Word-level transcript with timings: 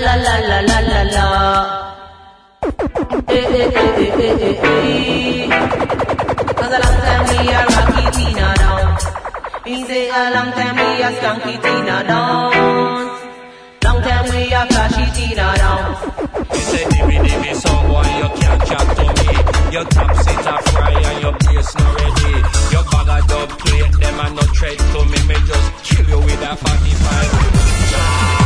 la 0.00 0.14
la 0.16 0.36
la 0.48 0.60
la 0.60 0.80
la 0.80 1.02
la. 1.14 1.26
Eh 3.28 3.46
eh 3.60 3.72
eh 3.80 4.02
eh 4.04 4.22
eh 4.26 4.40
eh. 4.48 4.64
eh. 4.64 5.50
Cause 6.58 6.74
a 6.74 6.80
long 6.84 6.98
time 7.04 7.24
we 7.28 7.38
a 7.52 7.60
Rocky 7.74 8.04
Tina 8.16 8.48
down. 8.60 8.86
Me 9.64 9.84
say 9.84 10.08
a 10.08 10.22
long 10.34 10.50
time 10.56 10.76
we 10.76 11.02
a 11.02 11.08
Skunky 11.16 11.54
Tina 11.64 11.96
down. 12.08 12.50
Long 13.84 14.00
time 14.02 14.26
we 14.30 14.40
a 14.52 14.62
Flashy 14.70 15.06
Tina 15.16 15.46
down. 15.62 15.84
You 16.54 16.62
say 16.70 16.84
dimmy 16.92 17.16
dimmy 17.26 17.52
song 17.62 17.82
boy 17.88 18.08
you 18.20 18.28
can't 18.40 18.60
chat 18.68 18.86
to 18.96 19.04
me. 19.18 19.28
Your 19.74 19.84
top 19.84 20.16
sit 20.24 20.46
a 20.52 20.56
fry 20.70 20.92
and 21.10 21.18
your 21.22 21.34
place 21.42 21.72
not 21.76 21.92
ready. 22.00 22.34
Your 22.72 22.84
bag 22.90 23.08
a 23.14 23.18
dub 23.28 23.48
plate 23.60 23.92
them 24.00 24.20
a 24.20 24.26
no 24.36 24.42
tread 24.56 24.78
to 24.78 25.00
me. 25.10 25.18
Me 25.28 25.36
just 25.46 25.68
kill 25.84 26.06
you 26.08 26.18
with 26.24 26.42
a 26.42 26.56
45. 26.56 28.39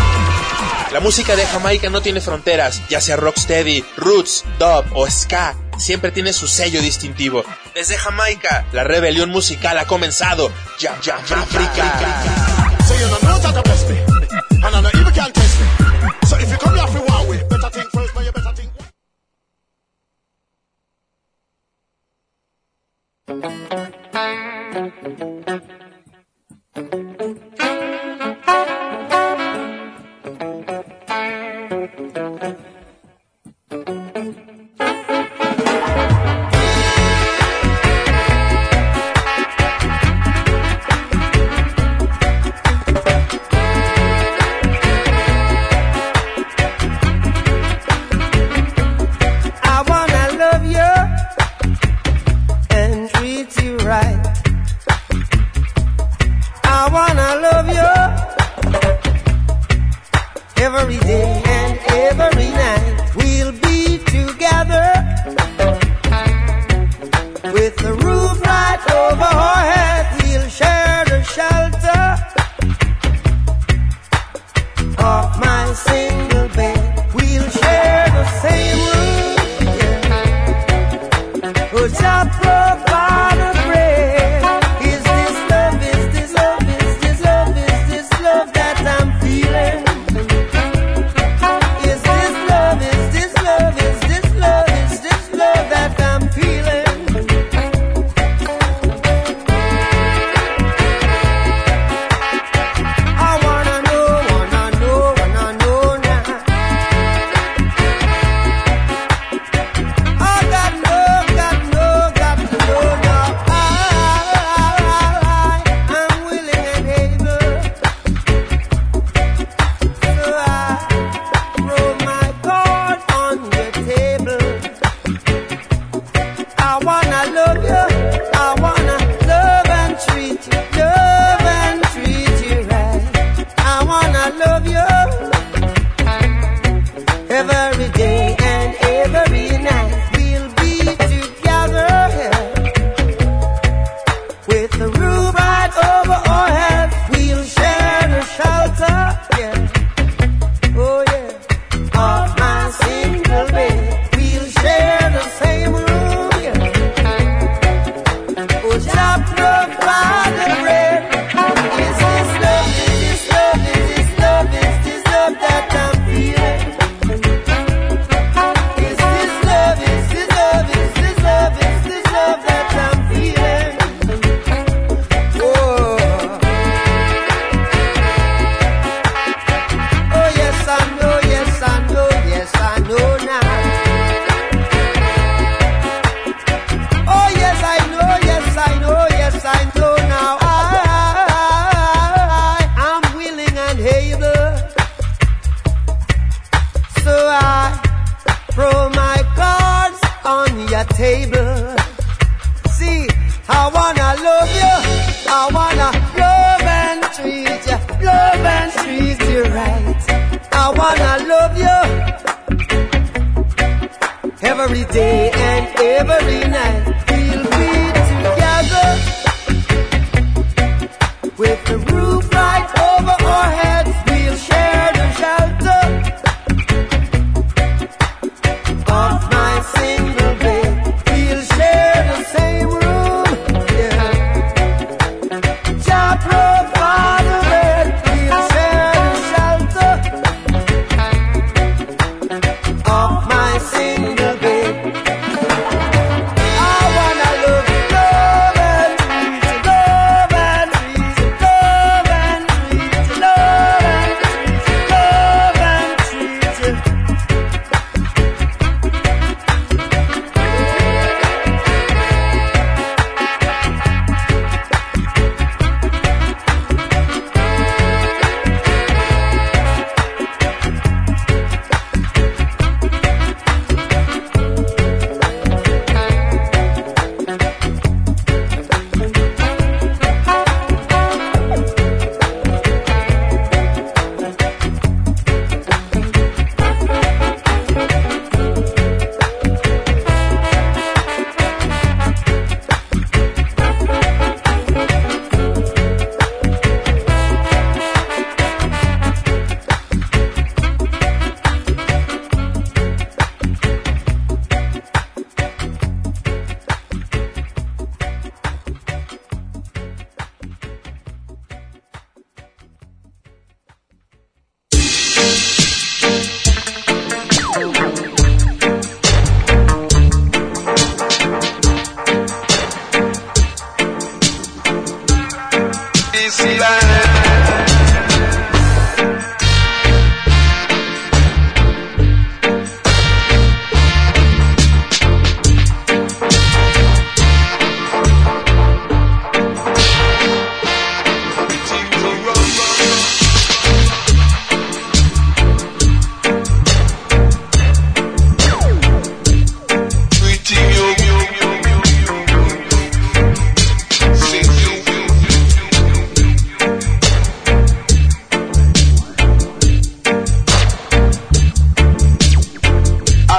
La 0.94 1.00
música 1.00 1.34
de 1.34 1.44
Jamaica 1.44 1.90
no 1.90 2.02
tiene 2.02 2.20
fronteras, 2.20 2.80
ya 2.88 3.00
sea 3.00 3.16
rocksteady, 3.16 3.84
roots, 3.96 4.44
dub 4.60 4.84
o 4.94 5.10
ska, 5.10 5.56
siempre 5.76 6.12
tiene 6.12 6.32
su 6.32 6.46
sello 6.46 6.80
distintivo. 6.80 7.42
Desde 7.74 7.96
Jamaica, 7.96 8.64
la 8.72 8.84
rebelión 8.84 9.30
musical 9.30 9.76
ha 9.76 9.86
comenzado. 9.86 10.52
Ya, 10.78 10.96
ya, 11.02 11.18
ya, 11.26 11.40
África. 11.40 12.44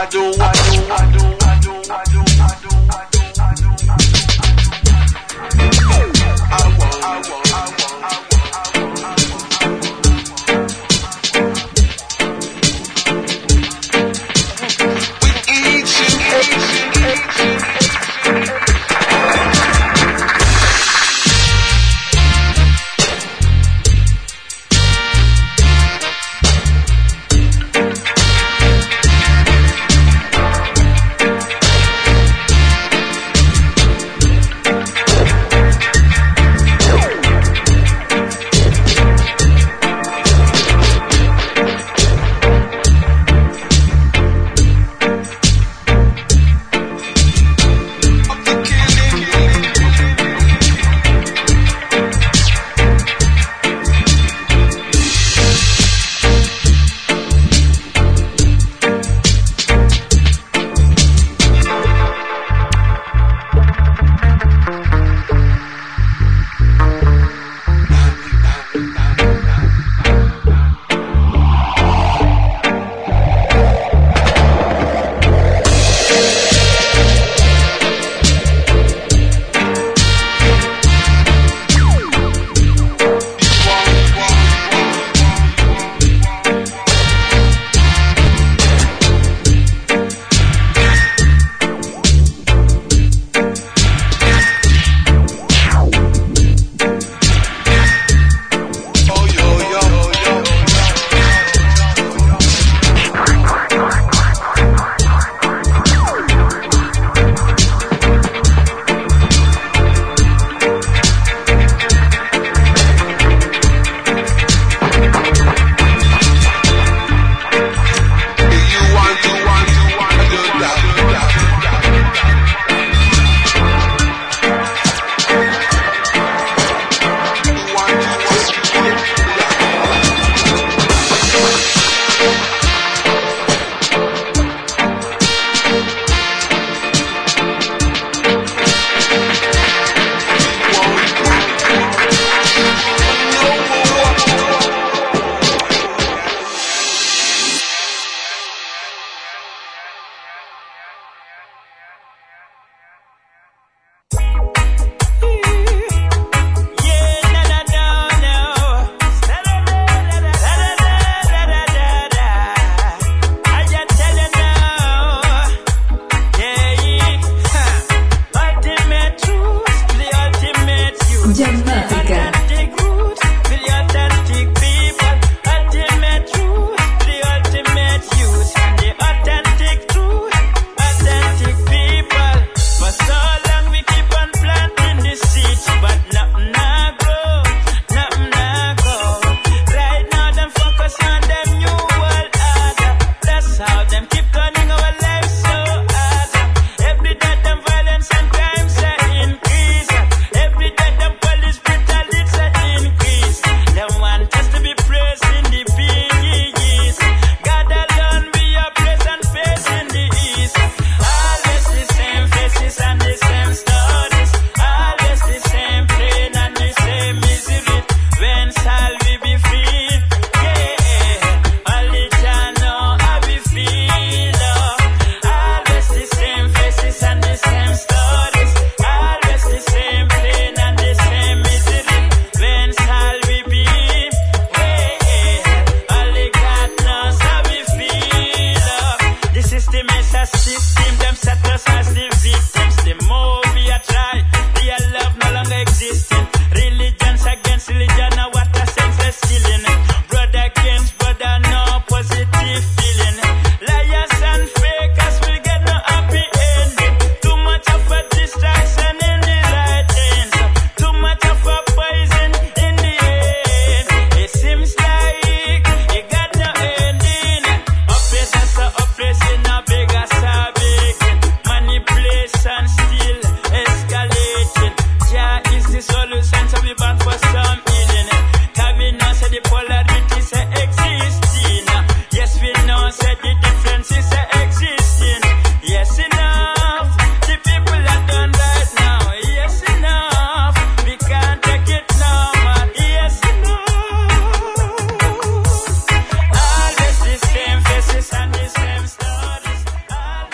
I 0.06 0.07
do, 0.07 0.31
I 0.40 0.54
do. 0.54 0.75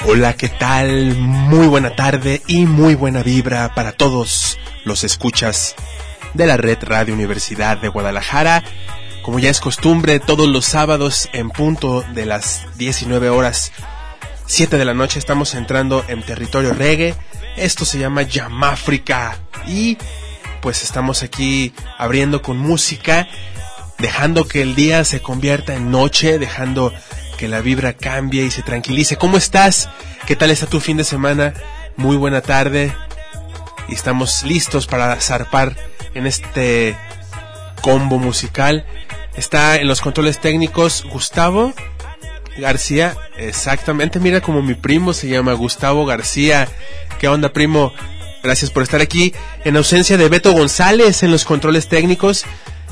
Hola, 0.04 0.34
¿qué 0.34 0.50
tal? 0.50 1.16
Muy 1.16 1.68
buena 1.68 1.96
tarde 1.96 2.42
y 2.48 2.66
muy 2.66 2.96
buena 2.96 3.22
vibra 3.22 3.76
para 3.76 3.92
todos 3.92 4.58
los 4.84 5.04
escuchas 5.04 5.76
de 6.34 6.48
la 6.48 6.58
Red 6.58 6.80
Radio 6.82 7.14
Universidad 7.14 7.78
de 7.78 7.88
Guadalajara. 7.88 8.64
Como 9.22 9.38
ya 9.38 9.52
es 9.52 9.60
costumbre, 9.60 10.20
todos 10.20 10.50
los 10.50 10.66
sábados 10.66 11.30
en 11.34 11.52
punto 11.52 12.04
de 12.16 12.26
las 12.26 12.66
19 12.78 13.30
horas 13.30 13.72
7 14.48 14.80
de 14.80 14.86
la 14.86 14.96
noche 14.96 15.20
estamos 15.20 15.54
entrando 15.54 16.04
en 16.08 16.24
territorio 16.24 16.74
reggae. 16.74 17.14
Esto 17.56 17.86
se 17.86 18.00
llama 18.00 18.24
Yamáfrica 18.24 19.38
y 19.68 20.00
pues 20.62 20.84
estamos 20.84 21.22
aquí 21.22 21.74
abriendo 22.00 22.42
con 22.42 22.58
música, 22.58 23.28
dejando 24.00 24.48
que 24.48 24.64
el 24.64 24.74
día 24.74 25.06
se 25.06 25.22
convierta 25.22 25.76
en 25.76 25.92
noche, 25.92 26.40
dejando 26.40 26.92
que 27.42 27.48
la 27.48 27.62
vibra 27.62 27.94
cambie 27.94 28.44
y 28.46 28.52
se 28.52 28.62
tranquilice. 28.62 29.18
¿Cómo 29.18 29.36
estás? 29.36 29.90
¿Qué 30.28 30.36
tal 30.36 30.52
está 30.52 30.68
tu 30.68 30.80
fin 30.80 30.98
de 30.98 31.04
semana? 31.04 31.56
Muy 31.98 32.16
buena 32.16 32.42
tarde. 32.42 32.96
Y 33.90 33.96
estamos 33.96 34.44
listos 34.44 34.86
para 34.86 35.20
zarpar 35.20 35.76
en 36.14 36.28
este 36.28 36.96
combo 37.82 38.20
musical. 38.20 38.86
Está 39.36 39.78
en 39.78 39.88
los 39.88 40.02
controles 40.02 40.40
técnicos 40.40 41.04
Gustavo 41.12 41.74
García. 42.60 43.18
Exactamente, 43.38 44.20
mira 44.20 44.42
como 44.42 44.62
mi 44.62 44.76
primo 44.76 45.12
se 45.12 45.28
llama 45.28 45.54
Gustavo 45.54 46.06
García. 46.06 46.68
¿Qué 47.20 47.28
onda, 47.28 47.52
primo? 47.52 47.92
Gracias 48.44 48.70
por 48.70 48.84
estar 48.84 49.02
aquí. 49.02 49.34
En 49.66 49.78
ausencia 49.78 50.16
de 50.16 50.30
Beto 50.30 50.54
González 50.54 51.24
en 51.24 51.32
los 51.32 51.46
controles 51.46 51.88
técnicos. 51.88 52.46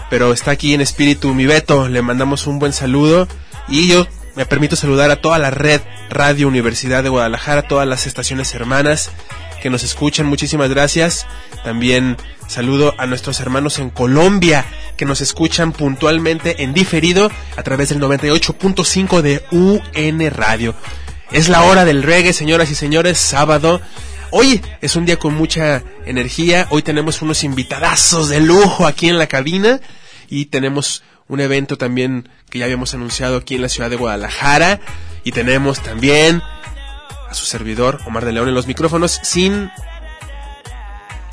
Pero 0.09 0.33
está 0.33 0.49
aquí 0.49 0.73
en 0.73 0.81
espíritu 0.81 1.35
mi 1.35 1.45
Beto. 1.45 1.87
Le 1.87 2.01
mandamos 2.01 2.47
un 2.47 2.57
buen 2.57 2.73
saludo. 2.73 3.27
Y 3.67 3.87
yo 3.87 4.07
me 4.39 4.45
permito 4.45 4.77
saludar 4.77 5.11
a 5.11 5.17
toda 5.17 5.37
la 5.37 5.49
red 5.49 5.81
Radio 6.09 6.47
Universidad 6.47 7.03
de 7.03 7.09
Guadalajara, 7.09 7.63
todas 7.63 7.85
las 7.85 8.07
estaciones 8.07 8.55
hermanas 8.55 9.11
que 9.61 9.69
nos 9.69 9.83
escuchan. 9.83 10.27
Muchísimas 10.27 10.69
gracias. 10.69 11.27
También 11.65 12.15
saludo 12.47 12.95
a 12.97 13.05
nuestros 13.05 13.41
hermanos 13.41 13.79
en 13.79 13.89
Colombia 13.89 14.63
que 14.95 15.03
nos 15.03 15.19
escuchan 15.19 15.73
puntualmente 15.73 16.63
en 16.63 16.73
diferido 16.73 17.29
a 17.57 17.63
través 17.63 17.89
del 17.89 17.99
98.5 17.99 19.21
de 19.21 19.43
UN 19.51 20.31
Radio. 20.31 20.73
Es 21.33 21.49
la 21.49 21.63
hora 21.63 21.83
del 21.83 22.01
reggae, 22.01 22.31
señoras 22.31 22.71
y 22.71 22.75
señores, 22.75 23.17
sábado. 23.17 23.81
Hoy 24.31 24.61
es 24.79 24.95
un 24.95 25.05
día 25.05 25.19
con 25.19 25.33
mucha 25.33 25.83
energía. 26.05 26.65
Hoy 26.69 26.81
tenemos 26.81 27.21
unos 27.21 27.43
invitadazos 27.43 28.29
de 28.29 28.39
lujo 28.39 28.87
aquí 28.87 29.09
en 29.09 29.17
la 29.17 29.27
cabina 29.27 29.81
y 30.29 30.45
tenemos 30.45 31.03
un 31.29 31.39
evento 31.39 31.77
también 31.77 32.27
que 32.49 32.59
ya 32.59 32.65
habíamos 32.65 32.93
anunciado 32.93 33.37
aquí 33.37 33.55
en 33.55 33.61
la 33.61 33.69
ciudad 33.69 33.89
de 33.89 33.95
Guadalajara. 33.95 34.81
Y 35.23 35.31
tenemos 35.31 35.81
también 35.81 36.41
a 37.29 37.33
su 37.33 37.45
servidor, 37.45 37.99
Omar 38.05 38.25
de 38.25 38.33
León, 38.33 38.49
en 38.49 38.55
los 38.55 38.67
micrófonos, 38.67 39.19
sin 39.23 39.71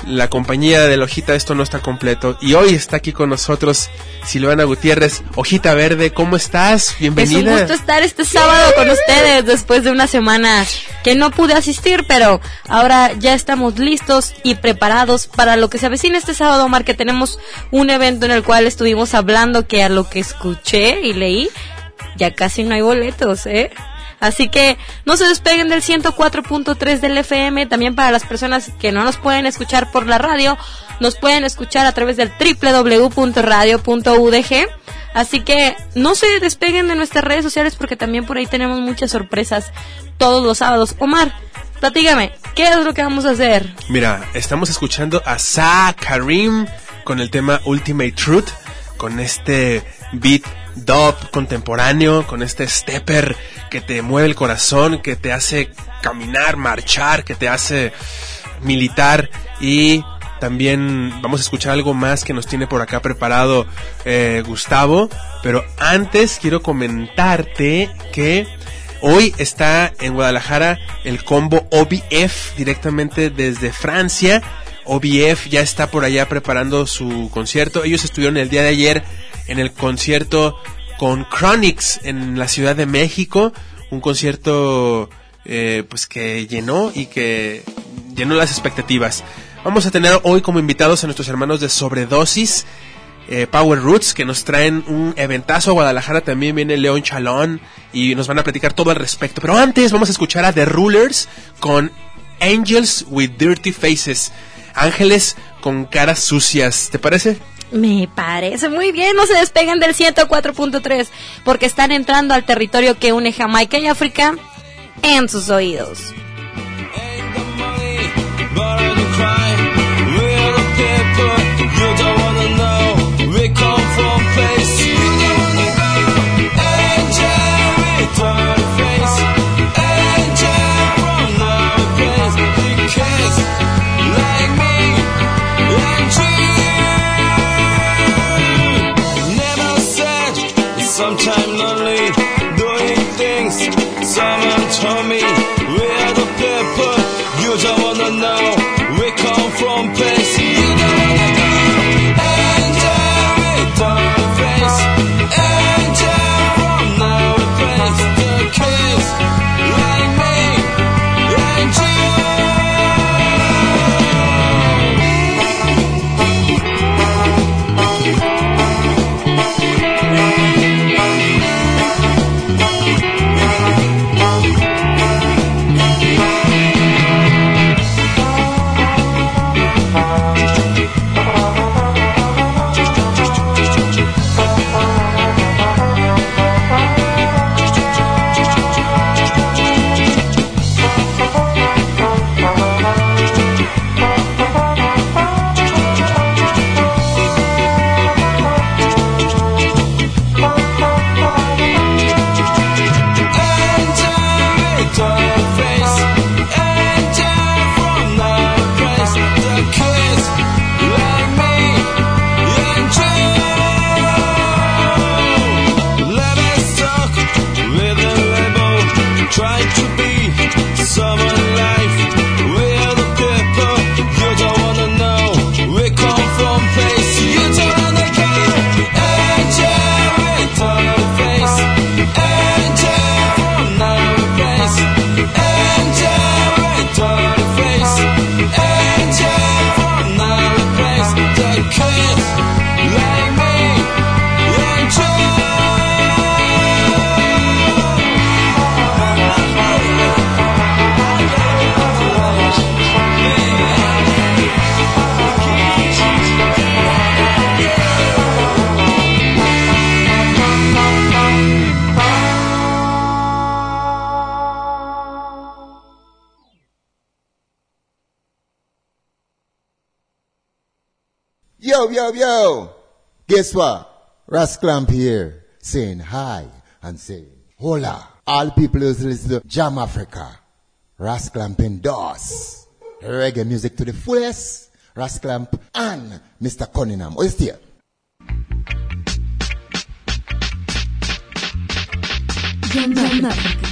la 0.05 0.29
compañía 0.29 0.81
de 0.81 0.97
la 0.97 1.05
hojita, 1.05 1.35
esto 1.35 1.55
no 1.55 1.63
está 1.63 1.79
completo. 1.79 2.37
Y 2.41 2.53
hoy 2.53 2.73
está 2.73 2.97
aquí 2.97 3.13
con 3.13 3.29
nosotros 3.29 3.89
Silvana 4.25 4.63
Gutiérrez, 4.63 5.23
hojita 5.35 5.73
verde, 5.73 6.13
¿cómo 6.13 6.35
estás? 6.35 6.95
Bienvenida. 6.99 7.39
Es 7.39 7.45
un 7.45 7.59
gusto 7.59 7.73
estar 7.73 8.03
este 8.03 8.25
sábado 8.25 8.73
con 8.75 8.89
ustedes 8.89 9.45
después 9.45 9.83
de 9.83 9.91
una 9.91 10.07
semana 10.07 10.65
que 11.03 11.15
no 11.15 11.31
pude 11.31 11.53
asistir, 11.53 12.05
pero 12.07 12.41
ahora 12.67 13.13
ya 13.13 13.33
estamos 13.33 13.79
listos 13.79 14.33
y 14.43 14.55
preparados 14.55 15.27
para 15.27 15.55
lo 15.55 15.69
que 15.69 15.77
se 15.77 15.85
avecina 15.85 16.17
este 16.17 16.33
sábado, 16.33 16.65
Omar, 16.65 16.83
que 16.83 16.93
tenemos 16.93 17.39
un 17.71 17.89
evento 17.89 18.25
en 18.25 18.31
el 18.31 18.43
cual 18.43 18.67
estuvimos 18.67 19.13
hablando 19.13 19.67
que 19.67 19.83
a 19.83 19.89
lo 19.89 20.09
que 20.09 20.19
escuché 20.19 21.01
y 21.01 21.13
leí, 21.13 21.49
ya 22.17 22.33
casi 22.33 22.63
no 22.63 22.75
hay 22.75 22.81
boletos, 22.81 23.45
¿eh? 23.45 23.71
Así 24.19 24.49
que 24.49 24.77
no 25.05 25.15
se 25.15 25.27
despeguen 25.27 25.69
del 25.69 25.81
104.3 25.81 26.99
del 26.99 27.17
FM. 27.17 27.67
También 27.67 27.95
para 27.95 28.11
las 28.11 28.25
personas 28.25 28.71
que 28.79 28.91
no 28.91 29.03
nos 29.03 29.17
pueden 29.17 29.45
escuchar 29.45 29.91
por 29.91 30.07
la 30.07 30.17
radio, 30.17 30.57
nos 30.99 31.15
pueden 31.15 31.43
escuchar 31.43 31.85
a 31.85 31.91
través 31.91 32.17
del 32.17 32.31
www.radio.udg. 32.31 33.77
Así 35.13 35.41
que 35.41 35.75
no 35.95 36.15
se 36.15 36.39
despeguen 36.39 36.87
de 36.87 36.95
nuestras 36.95 37.23
redes 37.23 37.43
sociales 37.43 37.75
porque 37.75 37.95
también 37.95 38.25
por 38.25 38.37
ahí 38.37 38.45
tenemos 38.45 38.79
muchas 38.79 39.11
sorpresas 39.11 39.71
todos 40.17 40.43
los 40.43 40.59
sábados. 40.59 40.95
Omar, 40.99 41.33
platígame, 41.79 42.33
¿qué 42.55 42.67
es 42.67 42.75
lo 42.77 42.93
que 42.93 43.03
vamos 43.03 43.25
a 43.25 43.31
hacer? 43.31 43.73
Mira, 43.89 44.29
estamos 44.33 44.69
escuchando 44.69 45.21
a 45.25 45.39
Sa 45.39 45.95
Karim 45.99 46.67
con 47.03 47.19
el 47.19 47.29
tema 47.31 47.61
Ultimate 47.65 48.11
Truth, 48.11 48.49
con 48.97 49.19
este 49.19 49.83
beat 50.11 50.43
dub 50.85 51.15
contemporáneo, 51.31 52.25
con 52.27 52.43
este 52.43 52.67
stepper 52.67 53.35
que 53.69 53.81
te 53.81 54.01
mueve 54.01 54.27
el 54.27 54.35
corazón, 54.35 55.01
que 55.01 55.15
te 55.15 55.31
hace 55.31 55.69
caminar, 56.01 56.57
marchar, 56.57 57.23
que 57.23 57.35
te 57.35 57.49
hace 57.49 57.91
militar 58.61 59.29
y 59.59 60.03
también 60.39 61.13
vamos 61.21 61.39
a 61.39 61.43
escuchar 61.43 61.73
algo 61.73 61.93
más 61.93 62.23
que 62.23 62.33
nos 62.33 62.47
tiene 62.47 62.67
por 62.67 62.81
acá 62.81 63.01
preparado 63.01 63.65
eh, 64.05 64.43
Gustavo, 64.45 65.09
pero 65.41 65.65
antes 65.79 66.37
quiero 66.39 66.61
comentarte 66.61 67.89
que 68.13 68.47
hoy 69.01 69.33
está 69.37 69.91
en 69.99 70.13
Guadalajara 70.13 70.79
el 71.03 71.23
combo 71.23 71.67
OBF 71.71 72.55
directamente 72.55 73.29
desde 73.29 73.71
Francia. 73.71 74.41
OBF 74.85 75.47
ya 75.49 75.61
está 75.61 75.91
por 75.91 76.05
allá 76.05 76.29
preparando 76.29 76.87
su 76.87 77.29
concierto. 77.33 77.83
Ellos 77.83 78.05
estuvieron 78.05 78.37
el 78.37 78.49
día 78.49 78.61
de 78.61 78.69
ayer 78.69 79.03
en 79.47 79.59
el 79.59 79.71
concierto 79.71 80.57
con 80.97 81.27
Chronics 81.29 82.01
en 82.03 82.37
la 82.37 82.47
Ciudad 82.47 82.75
de 82.75 82.85
México, 82.85 83.53
un 83.91 84.01
concierto 84.01 85.09
eh, 85.45 85.83
pues 85.87 86.07
que 86.07 86.47
llenó 86.47 86.91
y 86.93 87.05
que 87.05 87.63
llenó 88.15 88.35
las 88.35 88.51
expectativas. 88.51 89.23
Vamos 89.63 89.85
a 89.85 89.91
tener 89.91 90.19
hoy 90.23 90.41
como 90.41 90.59
invitados 90.59 91.03
a 91.03 91.07
nuestros 91.07 91.27
hermanos 91.27 91.59
de 91.59 91.69
Sobredosis, 91.69 92.65
eh, 93.29 93.47
Power 93.47 93.81
Roots, 93.81 94.13
que 94.13 94.25
nos 94.25 94.43
traen 94.43 94.83
un 94.87 95.13
eventazo 95.17 95.71
a 95.71 95.73
Guadalajara. 95.73 96.21
También 96.21 96.55
viene 96.55 96.77
León 96.77 97.03
Chalón 97.03 97.59
y 97.91 98.15
nos 98.15 98.27
van 98.27 98.39
a 98.39 98.43
platicar 98.43 98.73
todo 98.73 98.91
al 98.91 98.95
respecto. 98.95 99.41
Pero 99.41 99.57
antes 99.57 99.91
vamos 99.91 100.09
a 100.09 100.13
escuchar 100.13 100.45
a 100.45 100.53
The 100.53 100.65
Rulers 100.65 101.27
con 101.59 101.91
Angels 102.39 103.05
with 103.09 103.31
Dirty 103.37 103.71
Faces. 103.71 104.31
Ángeles 104.73 105.35
con 105.61 105.85
caras 105.85 106.19
sucias. 106.19 106.89
¿Te 106.91 106.99
parece? 106.99 107.37
Me 107.71 108.07
parece 108.13 108.69
muy 108.69 108.91
bien, 108.91 109.15
no 109.15 109.25
se 109.25 109.33
despeguen 109.33 109.79
del 109.79 109.93
104.3 109.93 111.07
porque 111.43 111.65
están 111.65 111.91
entrando 111.91 112.33
al 112.33 112.45
territorio 112.45 112.97
que 112.97 113.13
une 113.13 113.33
Jamaica 113.33 113.77
y 113.77 113.87
África 113.87 114.35
en 115.01 115.27
sus 115.27 115.49
oídos. 115.49 116.13
Guess 273.37 273.53
what? 273.53 274.25
Rasclamp 274.31 274.89
here 274.89 275.45
saying 275.61 275.99
hi 275.99 276.47
and 276.81 276.99
saying 276.99 277.29
hola. 277.59 278.07
All 278.25 278.49
people 278.49 278.79
who 278.79 278.87
listen 278.87 279.29
to 279.29 279.45
Jam 279.45 279.77
Africa. 279.77 280.39
Rasclamp 280.99 281.59
endorse. 281.59 282.65
Reggae 282.99 283.45
music 283.45 283.77
to 283.77 283.85
the 283.85 283.93
fullest. 283.93 284.71
Rasclamp 284.95 285.53
and 285.75 286.19
Mr. 286.41 286.65
Cunningham. 286.73 287.13
Oh, 287.13 287.17
what 287.17 287.27
is 287.27 287.37
here? 287.37 287.59
Llama 292.73 292.95
Talking 292.95 293.66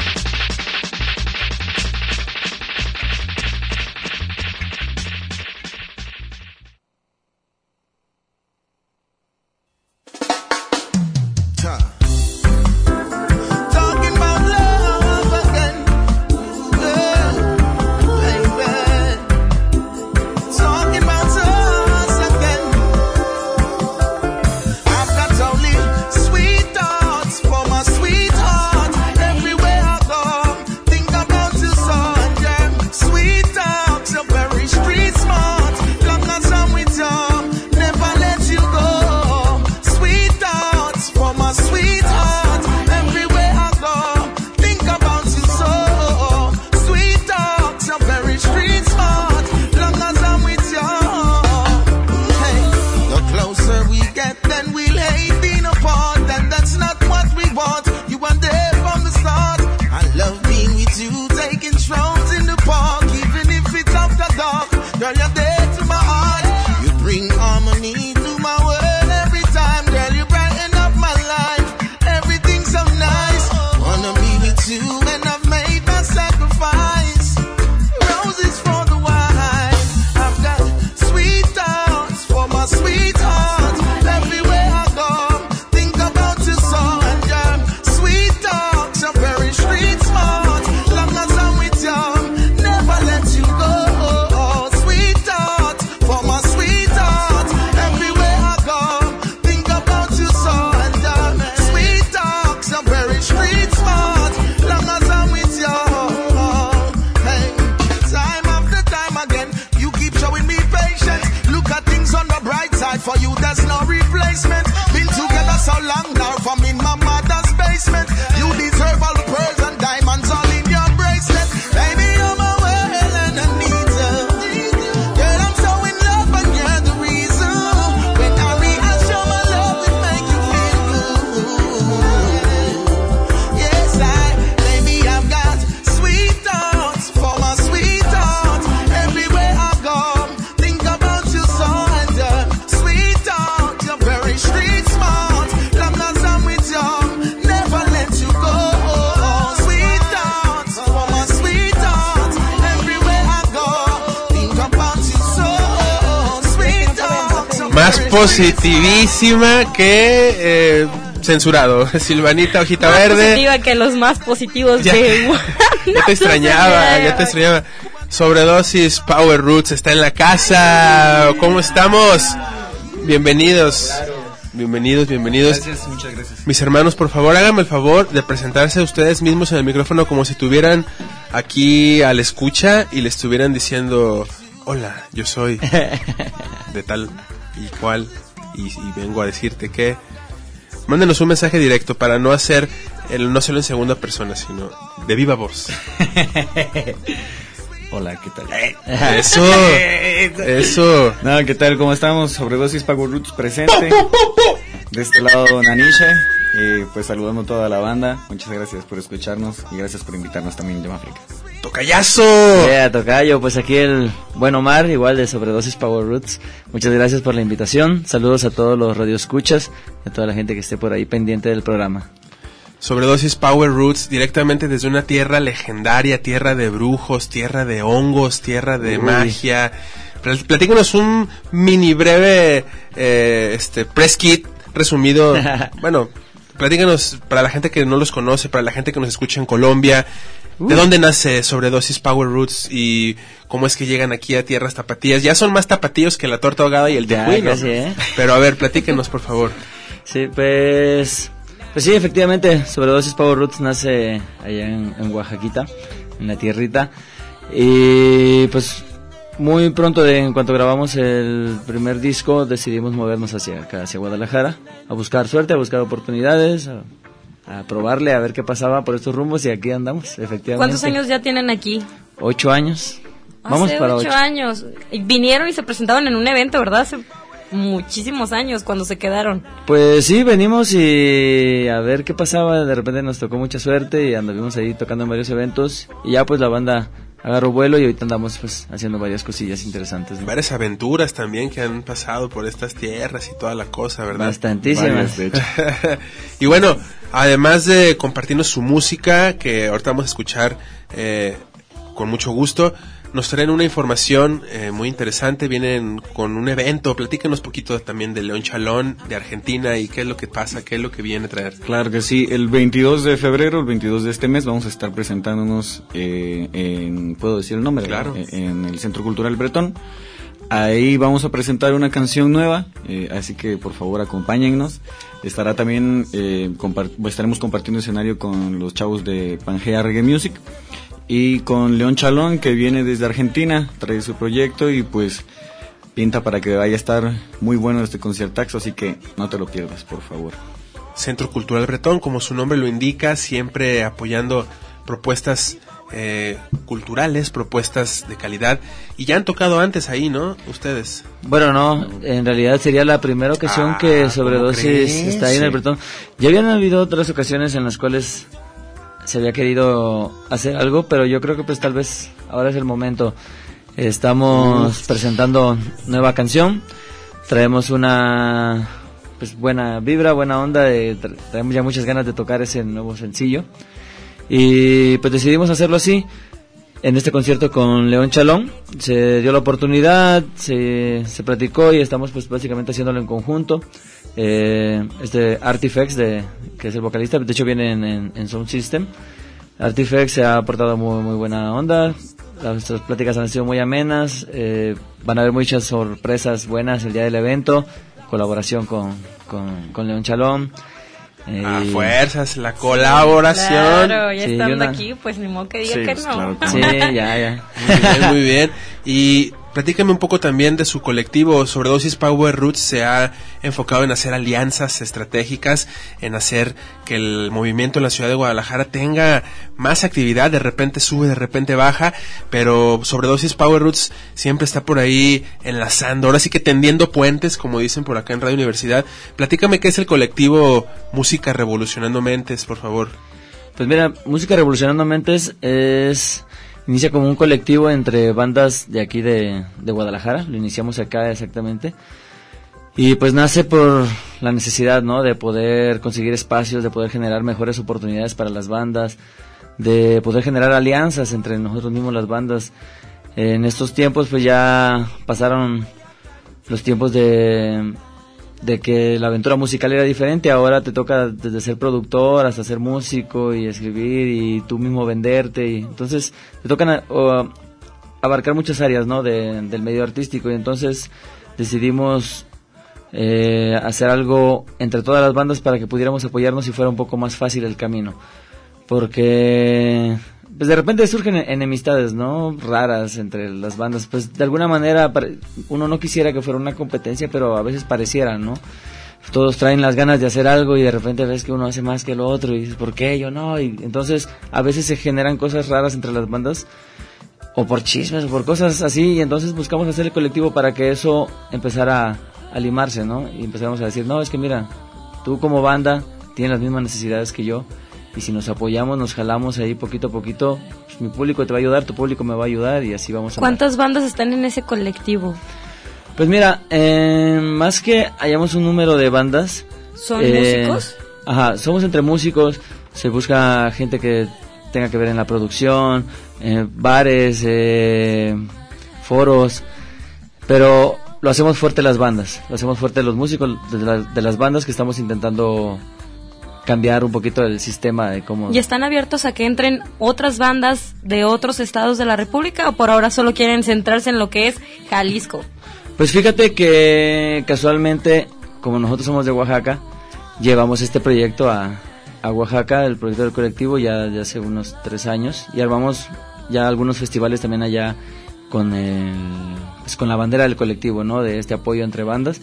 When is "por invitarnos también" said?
210.04-210.80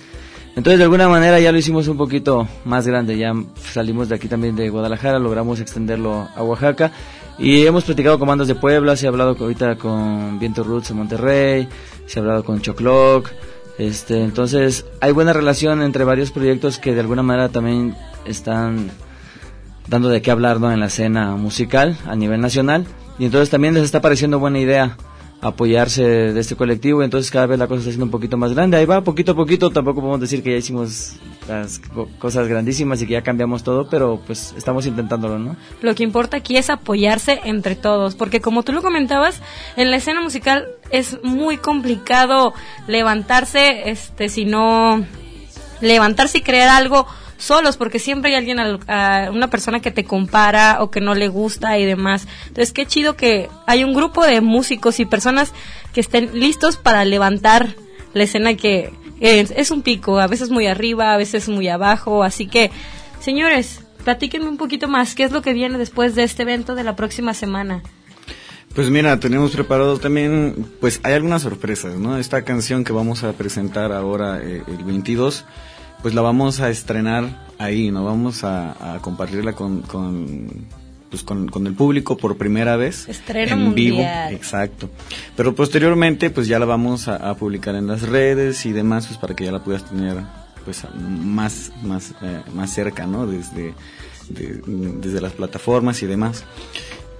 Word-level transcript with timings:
Entonces, 0.55 0.79
de 0.79 0.85
alguna 0.85 1.09
manera 1.09 1.41
ya 1.41 1.51
lo 1.51 1.59
hicimos 1.59 1.88
un 1.88 1.97
poquito 1.97 2.47
más 2.65 2.87
grande, 2.87 3.17
ya 3.17 3.33
salimos 3.73 4.11
de 4.11 4.17
aquí 4.17 4.29
también 4.29 4.55
de 4.55 4.69
Guadalajara, 4.69 5.19
logramos 5.19 5.61
extenderlo 5.61 6.29
a 6.37 6.43
Oaxaca 6.43 6.93
y 7.38 7.65
hemos 7.67 7.85
platicado 7.85 8.19
con 8.19 8.29
bandas 8.29 8.49
de 8.49 8.55
Puebla, 8.55 8.95
se 8.97 9.07
ha 9.07 9.09
hablado 9.09 9.35
ahorita 9.38 9.77
con 9.77 10.38
Viento 10.38 10.62
Roots 10.62 10.91
en 10.91 10.99
Monterrey, 10.99 11.69
se 12.07 12.19
ha 12.19 12.23
hablado 12.23 12.45
con 12.45 12.61
Chocloc, 12.61 13.31
Este, 13.79 14.23
entonces 14.23 14.85
hay 15.01 15.12
buena 15.12 15.33
relación 15.33 15.81
entre 15.81 16.05
varios 16.05 16.31
proyectos 16.31 16.79
que 16.79 16.93
de 16.93 17.01
alguna 17.01 17.23
manera 17.23 17.49
también 17.49 17.97
están 18.27 18.91
dando 19.88 20.11
de 20.11 20.21
qué 20.21 20.31
hablar 20.31 20.61
¿no? 20.61 20.71
en 20.71 20.81
la 20.81 20.87
escena 20.87 21.35
musical 21.37 21.97
a 22.07 22.15
nivel 22.15 22.43
nacional 22.43 22.85
y 23.19 23.25
entonces 23.25 23.49
también 23.49 23.73
les 23.73 23.85
está 23.85 24.03
pareciendo 24.03 24.38
buena 24.38 24.59
idea 24.59 24.99
apoyarse 25.42 26.02
de 26.02 26.40
este 26.40 26.55
colectivo, 26.57 27.02
entonces 27.02 27.31
cada 27.31 27.46
vez 27.46 27.59
la 27.59 27.66
cosa 27.66 27.81
está 27.81 27.90
siendo 27.90 28.05
un 28.07 28.11
poquito 28.12 28.37
más 28.38 28.55
grande. 28.55 28.76
Ahí 28.76 28.87
va, 28.87 29.02
poquito 29.02 29.33
a 29.33 29.35
poquito, 29.35 29.70
tampoco 29.70 30.00
podemos 30.00 30.20
decir 30.20 30.42
que 30.42 30.52
ya 30.52 30.57
hicimos 30.57 31.16
las 31.48 31.81
co- 31.81 32.09
cosas 32.20 32.46
grandísimas 32.46 33.02
y 33.02 33.07
que 33.07 33.14
ya 33.14 33.22
cambiamos 33.22 33.64
todo, 33.64 33.88
pero 33.90 34.20
pues 34.24 34.55
estamos 34.57 34.87
intentándolo, 34.87 35.40
¿no? 35.40 35.57
Lo 35.81 35.94
que 35.96 36.05
importa 36.05 36.37
aquí 36.37 36.57
es 36.57 36.70
apoyarse 36.70 37.40
entre 37.44 37.74
todos, 37.74 38.14
porque 38.14 38.40
como 38.40 38.62
tú 38.62 38.72
lo 38.72 38.83
comentabas, 38.83 39.42
en 39.76 39.90
la 39.90 39.96
escena 39.96 40.20
musical 40.20 40.68
es 40.90 41.18
muy 41.24 41.57
complicado 41.57 42.55
levantarse, 42.87 43.90
este, 43.90 44.28
si 44.28 44.44
no 44.44 45.05
levantarse 45.81 46.38
y 46.38 46.42
crear 46.42 46.68
algo 46.68 47.07
solos, 47.42 47.76
porque 47.76 47.98
siempre 47.98 48.31
hay 48.31 48.37
alguien, 48.37 48.59
una 48.59 49.50
persona 49.50 49.81
que 49.81 49.90
te 49.90 50.05
compara 50.05 50.78
o 50.81 50.90
que 50.90 51.00
no 51.00 51.14
le 51.14 51.28
gusta 51.28 51.78
y 51.78 51.85
demás. 51.85 52.28
Entonces, 52.48 52.72
qué 52.72 52.87
chido 52.87 53.16
que 53.16 53.48
hay 53.66 53.85
un 53.85 53.94
grupo 53.94 54.24
de 54.24 54.40
músicos 54.40 55.00
y 55.00 55.07
personas 55.07 55.52
que 55.92 56.00
estén 56.00 56.38
listos 56.38 56.76
para 56.76 57.05
levantar 57.05 57.74
la 58.14 58.22
escena 58.24 58.55
que 58.55 58.92
es, 59.20 59.52
es 59.57 59.70
un 59.70 59.83
pico, 59.83 60.20
a 60.20 60.26
veces 60.26 60.50
muy 60.50 60.66
arriba, 60.66 61.14
a 61.14 61.16
veces 61.16 61.48
muy 61.48 61.68
abajo, 61.68 62.22
así 62.22 62.46
que, 62.46 62.70
señores, 63.20 63.81
platíquenme 64.05 64.48
un 64.48 64.57
poquito 64.57 64.88
más, 64.88 65.14
¿qué 65.14 65.24
es 65.24 65.33
lo 65.33 65.42
que 65.42 65.52
viene 65.52 65.78
después 65.78 66.14
de 66.14 66.24
este 66.24 66.42
evento 66.42 66.74
de 66.74 66.85
la 66.85 66.96
próxima 66.96 67.35
semana? 67.35 67.83
Pues 68.74 68.88
mira, 68.88 69.20
tenemos 69.20 69.50
preparado 69.52 69.98
también, 69.98 70.66
pues 70.81 71.00
hay 71.02 71.12
algunas 71.12 71.42
sorpresas, 71.42 71.98
¿no? 71.98 72.18
Esta 72.18 72.42
canción 72.42 72.85
que 72.85 72.92
vamos 72.92 73.22
a 73.22 73.33
presentar 73.33 73.92
ahora 73.92 74.40
eh, 74.42 74.62
el 74.66 74.85
22, 74.85 75.44
pues 76.03 76.15
la 76.15 76.21
vamos 76.23 76.61
a 76.61 76.69
estrenar 76.71 77.47
ahí, 77.59 77.91
¿no? 77.91 78.05
Vamos 78.05 78.45
a, 78.45 78.95
a 78.95 78.99
compartirla 79.01 79.53
con, 79.55 79.83
con, 79.83 80.49
pues 81.11 81.23
con, 81.23 81.49
con 81.49 81.67
el 81.67 81.75
público 81.75 82.17
por 82.17 82.37
primera 82.37 82.77
vez. 82.77 83.09
Estreno 83.09 83.55
en 83.55 83.75
vivo. 83.75 84.01
Exacto. 84.31 84.91
Pero 85.37 85.55
posteriormente, 85.55 86.31
pues 86.31 86.49
ya 86.49 86.59
la 86.59 86.67
vamos 86.67 87.09
a, 87.09 87.17
a 87.31 87.35
publicar 87.37 87.75
en 87.77 87.87
las 87.87 88.03
redes 88.03 88.67
y 88.67 88.73
demás, 88.73 89.07
pues 89.07 89.19
para 89.19 89.35
que 89.37 89.45
ya 89.45 89.53
la 89.53 89.62
puedas 89.62 89.85
tener, 89.88 90.17
pues 90.65 90.83
más, 90.99 91.73
más, 91.83 92.15
eh, 92.23 92.41
más 92.55 92.73
cerca, 92.73 93.07
¿no? 93.07 93.27
Desde, 93.27 93.75
de- 94.29 94.61
desde 95.01 95.21
las 95.21 95.33
plataformas 95.33 96.03
y 96.03 96.07
demás. 96.07 96.45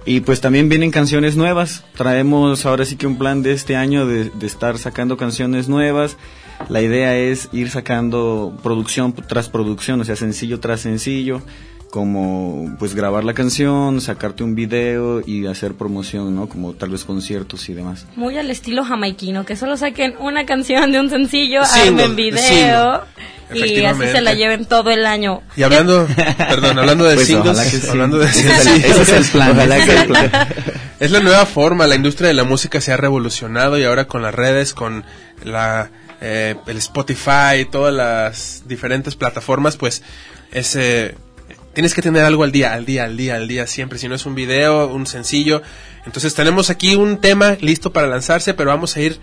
Y 0.05 0.19
pues 0.19 0.41
también 0.41 0.67
vienen 0.67 0.91
canciones 0.91 1.37
nuevas. 1.37 1.85
Traemos 1.95 2.65
ahora 2.65 2.83
sí 2.83 2.97
que 2.97 3.07
un 3.07 3.17
plan 3.17 3.41
de 3.41 3.53
este 3.53 3.77
año 3.77 4.05
de, 4.05 4.29
de 4.31 4.45
estar 4.47 4.77
sacando 4.77 5.15
canciones 5.15 5.69
nuevas. 5.69 6.17
La 6.69 6.81
idea 6.81 7.15
es 7.17 7.49
ir 7.51 7.69
sacando 7.69 8.57
producción 8.63 9.13
tras 9.13 9.49
producción, 9.49 10.01
o 10.01 10.03
sea, 10.03 10.15
sencillo 10.15 10.59
tras 10.59 10.81
sencillo, 10.81 11.41
como 11.91 12.75
pues 12.79 12.95
grabar 12.95 13.23
la 13.23 13.33
canción, 13.33 14.01
sacarte 14.01 14.43
un 14.43 14.55
video 14.55 15.21
y 15.25 15.45
hacer 15.45 15.75
promoción, 15.75 16.35
¿no? 16.35 16.49
Como 16.49 16.73
tal 16.73 16.89
vez 16.89 17.03
conciertos 17.03 17.69
y 17.69 17.73
demás. 17.73 18.07
Muy 18.15 18.37
al 18.37 18.49
estilo 18.49 18.83
jamaiquino, 18.83 19.45
que 19.45 19.55
solo 19.55 19.77
saquen 19.77 20.15
una 20.19 20.45
canción 20.45 20.91
de 20.91 20.99
un 20.99 21.09
sencillo, 21.09 21.61
armen 21.61 22.15
video 22.15 23.03
y 23.53 23.83
así 23.83 24.01
se 24.11 24.21
la 24.21 24.33
lleven 24.33 24.65
todo 24.65 24.89
el 24.89 25.05
año. 25.05 25.41
Y 25.55 25.61
hablando, 25.61 26.07
perdón, 26.37 26.79
hablando 26.79 27.03
de 27.05 27.15
Pues 27.15 27.27
singles, 27.27 27.57
sí. 27.59 27.87
hablando 27.87 28.17
de 28.17 28.25
Ese 28.25 28.39
es 28.39 28.45
el- 28.65 28.73
singles, 28.81 28.85
ese 28.99 29.01
es 29.01 29.25
el 29.27 29.31
plan, 29.31 29.51
Ojalá 29.51 29.85
que 29.85 29.95
el 29.95 30.05
plan. 30.07 30.31
Es 30.99 31.11
la 31.11 31.19
nueva 31.19 31.45
forma, 31.45 31.85
la 31.85 31.95
industria 31.95 32.29
de 32.29 32.33
la 32.33 32.45
música 32.45 32.79
se 32.79 32.93
ha 32.93 32.97
revolucionado 32.97 33.77
y 33.77 33.83
ahora 33.83 34.05
con 34.05 34.21
las 34.21 34.33
redes, 34.33 34.73
con 34.73 35.03
la 35.43 35.91
eh, 36.25 36.55
el 36.67 36.77
Spotify, 36.77 37.65
todas 37.69 37.93
las 37.93 38.63
diferentes 38.65 39.15
plataformas, 39.15 39.75
pues 39.75 40.01
es 40.51 40.75
eh, 40.77 41.15
tienes 41.73 41.93
que 41.93 42.01
tener 42.01 42.23
algo 42.23 42.43
al 42.43 42.51
día, 42.53 42.73
al 42.73 42.85
día, 42.85 43.03
al 43.03 43.17
día, 43.17 43.35
al 43.35 43.47
día, 43.47 43.67
siempre. 43.67 43.99
Si 43.99 44.07
no 44.07 44.15
es 44.15 44.25
un 44.25 44.33
video, 44.33 44.87
un 44.87 45.05
sencillo. 45.05 45.61
Entonces 46.05 46.33
tenemos 46.33 46.69
aquí 46.69 46.95
un 46.95 47.17
tema 47.17 47.57
listo 47.59 47.91
para 47.91 48.07
lanzarse, 48.07 48.53
pero 48.53 48.69
vamos 48.69 48.95
a 48.95 49.01
ir, 49.01 49.19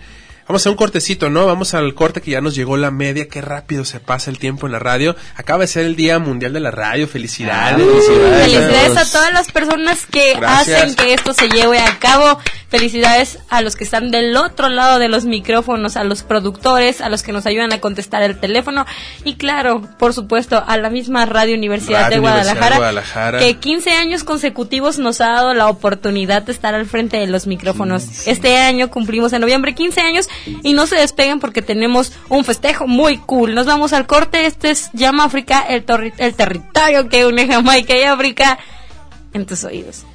vamos 0.47 0.65
a 0.65 0.69
un 0.69 0.75
cortecito, 0.75 1.29
¿no? 1.29 1.45
Vamos 1.45 1.73
al 1.73 1.93
corte 1.93 2.21
que 2.21 2.31
ya 2.31 2.41
nos 2.41 2.55
llegó 2.55 2.77
la 2.77 2.91
media. 2.91 3.27
Qué 3.27 3.41
rápido 3.41 3.85
se 3.85 3.99
pasa 3.99 4.29
el 4.29 4.39
tiempo 4.39 4.65
en 4.65 4.73
la 4.73 4.79
radio. 4.79 5.15
Acaba 5.35 5.61
de 5.61 5.67
ser 5.67 5.85
el 5.85 5.95
Día 5.95 6.19
Mundial 6.19 6.53
de 6.53 6.59
la 6.59 6.71
Radio. 6.71 7.07
Felicidades. 7.07 7.85
felicidades. 7.85 8.51
Felicidades 8.51 8.97
a 8.97 9.11
todas 9.11 9.33
las 9.33 9.51
personas 9.51 10.05
que 10.05 10.35
Gracias. 10.35 10.81
hacen 10.81 10.95
que 10.95 11.13
esto 11.13 11.33
se 11.33 11.49
lleve 11.49 11.79
a 11.79 11.99
cabo. 11.99 12.39
Felicidades 12.69 13.39
a 13.49 13.61
los 13.61 13.75
que 13.75 13.83
están 13.83 14.11
del 14.11 14.35
otro 14.37 14.69
lado 14.69 14.97
de 14.97 15.09
los 15.09 15.25
micrófonos, 15.25 15.97
a 15.97 16.05
los 16.05 16.23
productores, 16.23 17.01
a 17.01 17.09
los 17.09 17.21
que 17.21 17.33
nos 17.33 17.45
ayudan 17.45 17.73
a 17.73 17.81
contestar 17.81 18.23
el 18.23 18.39
teléfono 18.39 18.85
y 19.25 19.35
claro, 19.35 19.81
por 19.99 20.13
supuesto, 20.13 20.63
a 20.65 20.77
la 20.77 20.89
misma 20.89 21.25
Radio 21.25 21.55
Universidad, 21.57 22.03
Radio 22.03 22.11
de, 22.11 22.19
Universidad 22.19 22.53
Guadalajara, 22.55 22.75
de 22.75 22.77
Guadalajara. 22.77 23.39
que 23.39 23.57
15 23.57 23.91
años 23.91 24.23
consecutivos 24.23 24.99
nos 24.99 25.19
ha 25.19 25.31
dado 25.31 25.53
la 25.53 25.67
oportunidad 25.67 26.43
de 26.43 26.53
estar 26.53 26.73
al 26.73 26.85
frente 26.85 27.17
de 27.17 27.27
los 27.27 27.45
micrófonos. 27.45 28.25
Este 28.25 28.57
año 28.57 28.89
cumplimos 28.89 29.33
en 29.33 29.41
noviembre 29.41 29.75
15 29.75 29.99
años 29.99 30.29
y 30.63 30.73
no 30.73 30.87
se 30.87 30.95
despeguen 30.95 31.39
porque 31.39 31.61
tenemos 31.61 32.11
un 32.29 32.43
festejo 32.45 32.87
muy 32.87 33.17
cool. 33.17 33.53
Nos 33.55 33.65
vamos 33.65 33.93
al 33.93 34.07
corte, 34.07 34.45
este 34.45 34.71
es 34.71 34.89
Llama 34.93 35.25
África, 35.25 35.61
el, 35.61 35.85
torri- 35.85 36.13
el 36.17 36.33
territorio 36.35 37.09
que 37.09 37.25
une 37.25 37.47
Jamaica 37.47 37.95
y 37.97 38.03
África 38.03 38.57
en 39.33 39.45
tus 39.45 39.63
oídos. 39.63 40.05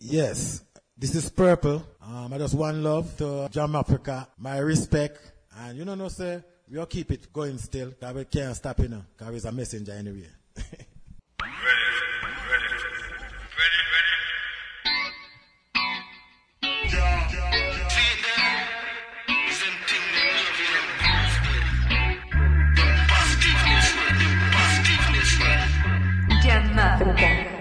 Yes, 0.00 0.62
this 0.98 1.14
is 1.14 1.30
Purple. 1.30 1.82
Um, 2.02 2.32
I 2.32 2.38
just 2.38 2.54
one 2.54 2.82
love 2.82 3.16
to 3.18 3.48
Jam 3.50 3.74
Africa. 3.76 4.28
My 4.38 4.58
respect. 4.58 5.18
And 5.56 5.78
you 5.78 5.84
know, 5.84 5.94
no, 5.94 6.08
sir, 6.08 6.44
we'll 6.68 6.86
keep 6.86 7.10
it 7.10 7.32
going 7.32 7.58
still. 7.58 7.92
Cause 7.92 8.14
we 8.14 8.24
can't 8.24 8.54
stop, 8.56 8.78
you 8.80 8.88
know. 8.88 9.02
Cause 9.16 9.34
it's 9.34 9.44
a 9.44 9.52
messenger 9.52 9.92
anyway. 9.92 10.28
嗯 27.06 27.53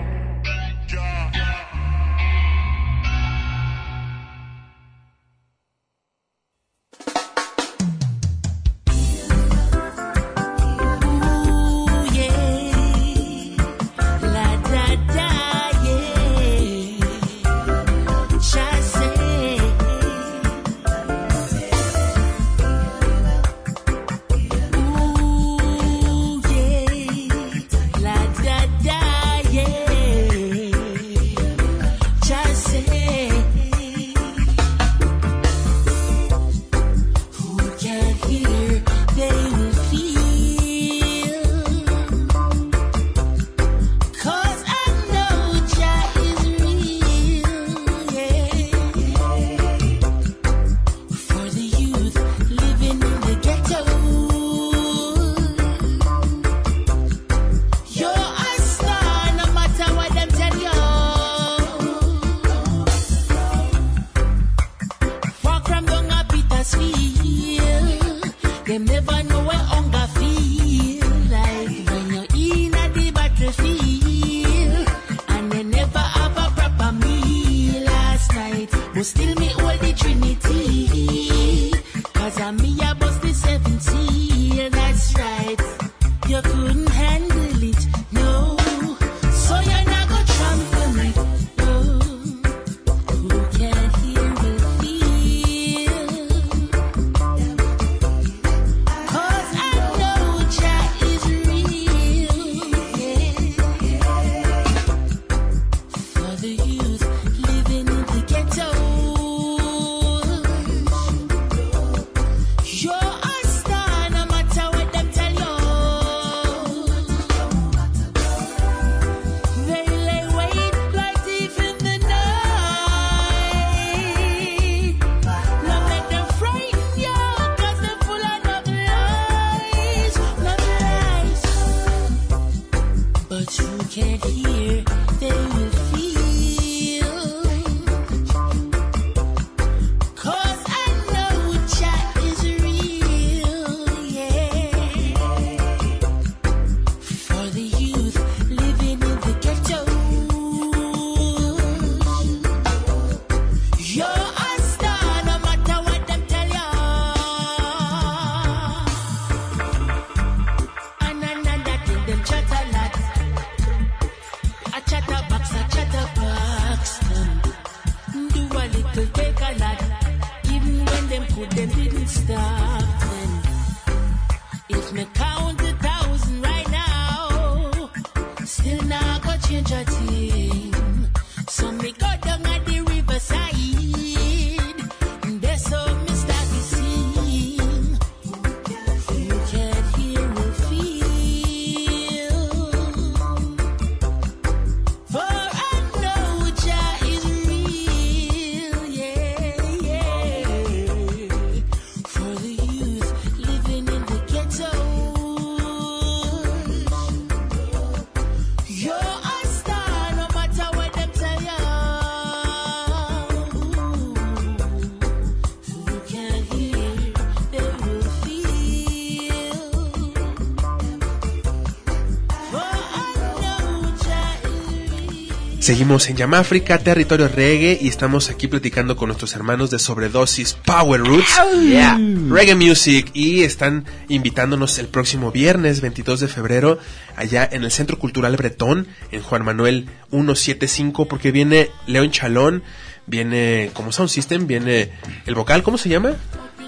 Seguimos 225.64 226.10
en 226.10 226.18
Yamáfrica, 226.18 226.78
territorio 226.78 227.30
reggae, 227.30 227.78
y 227.80 227.88
estamos 227.88 228.30
aquí 228.30 228.50
platicando 228.50 228.98
con 228.98 229.08
nuestros 229.08 229.34
hermanos 229.34 229.72
de 229.72 229.80
Sobredosis 229.80 230.58
Power 230.66 231.00
Roots. 231.00 231.40
Yeah. 231.62 231.98
Reggae 232.30 232.56
Music 232.56 233.10
y 233.14 233.44
están 233.44 233.86
invitándonos 234.10 234.78
el 234.80 234.88
próximo 234.88 235.32
viernes 235.32 235.80
22 235.80 236.20
de 236.20 236.28
febrero 236.28 236.80
allá 237.16 237.48
en 237.50 237.64
el 237.64 237.72
Centro 237.72 237.98
Cultural 237.98 238.36
Bretón 238.36 238.88
en 239.14 239.22
Juan 239.22 239.46
Manuel 239.46 239.88
175 240.12 241.08
porque 241.08 241.32
viene 241.32 241.70
León 241.88 242.12
Chalón, 242.12 242.62
viene 243.08 243.72
como 243.74 243.94
Sound 243.94 244.10
System, 244.10 244.48
viene 244.48 244.90
el 245.26 245.34
vocal, 245.34 245.64
¿cómo 245.64 245.78
se 245.78 245.88
llama? 245.88 246.18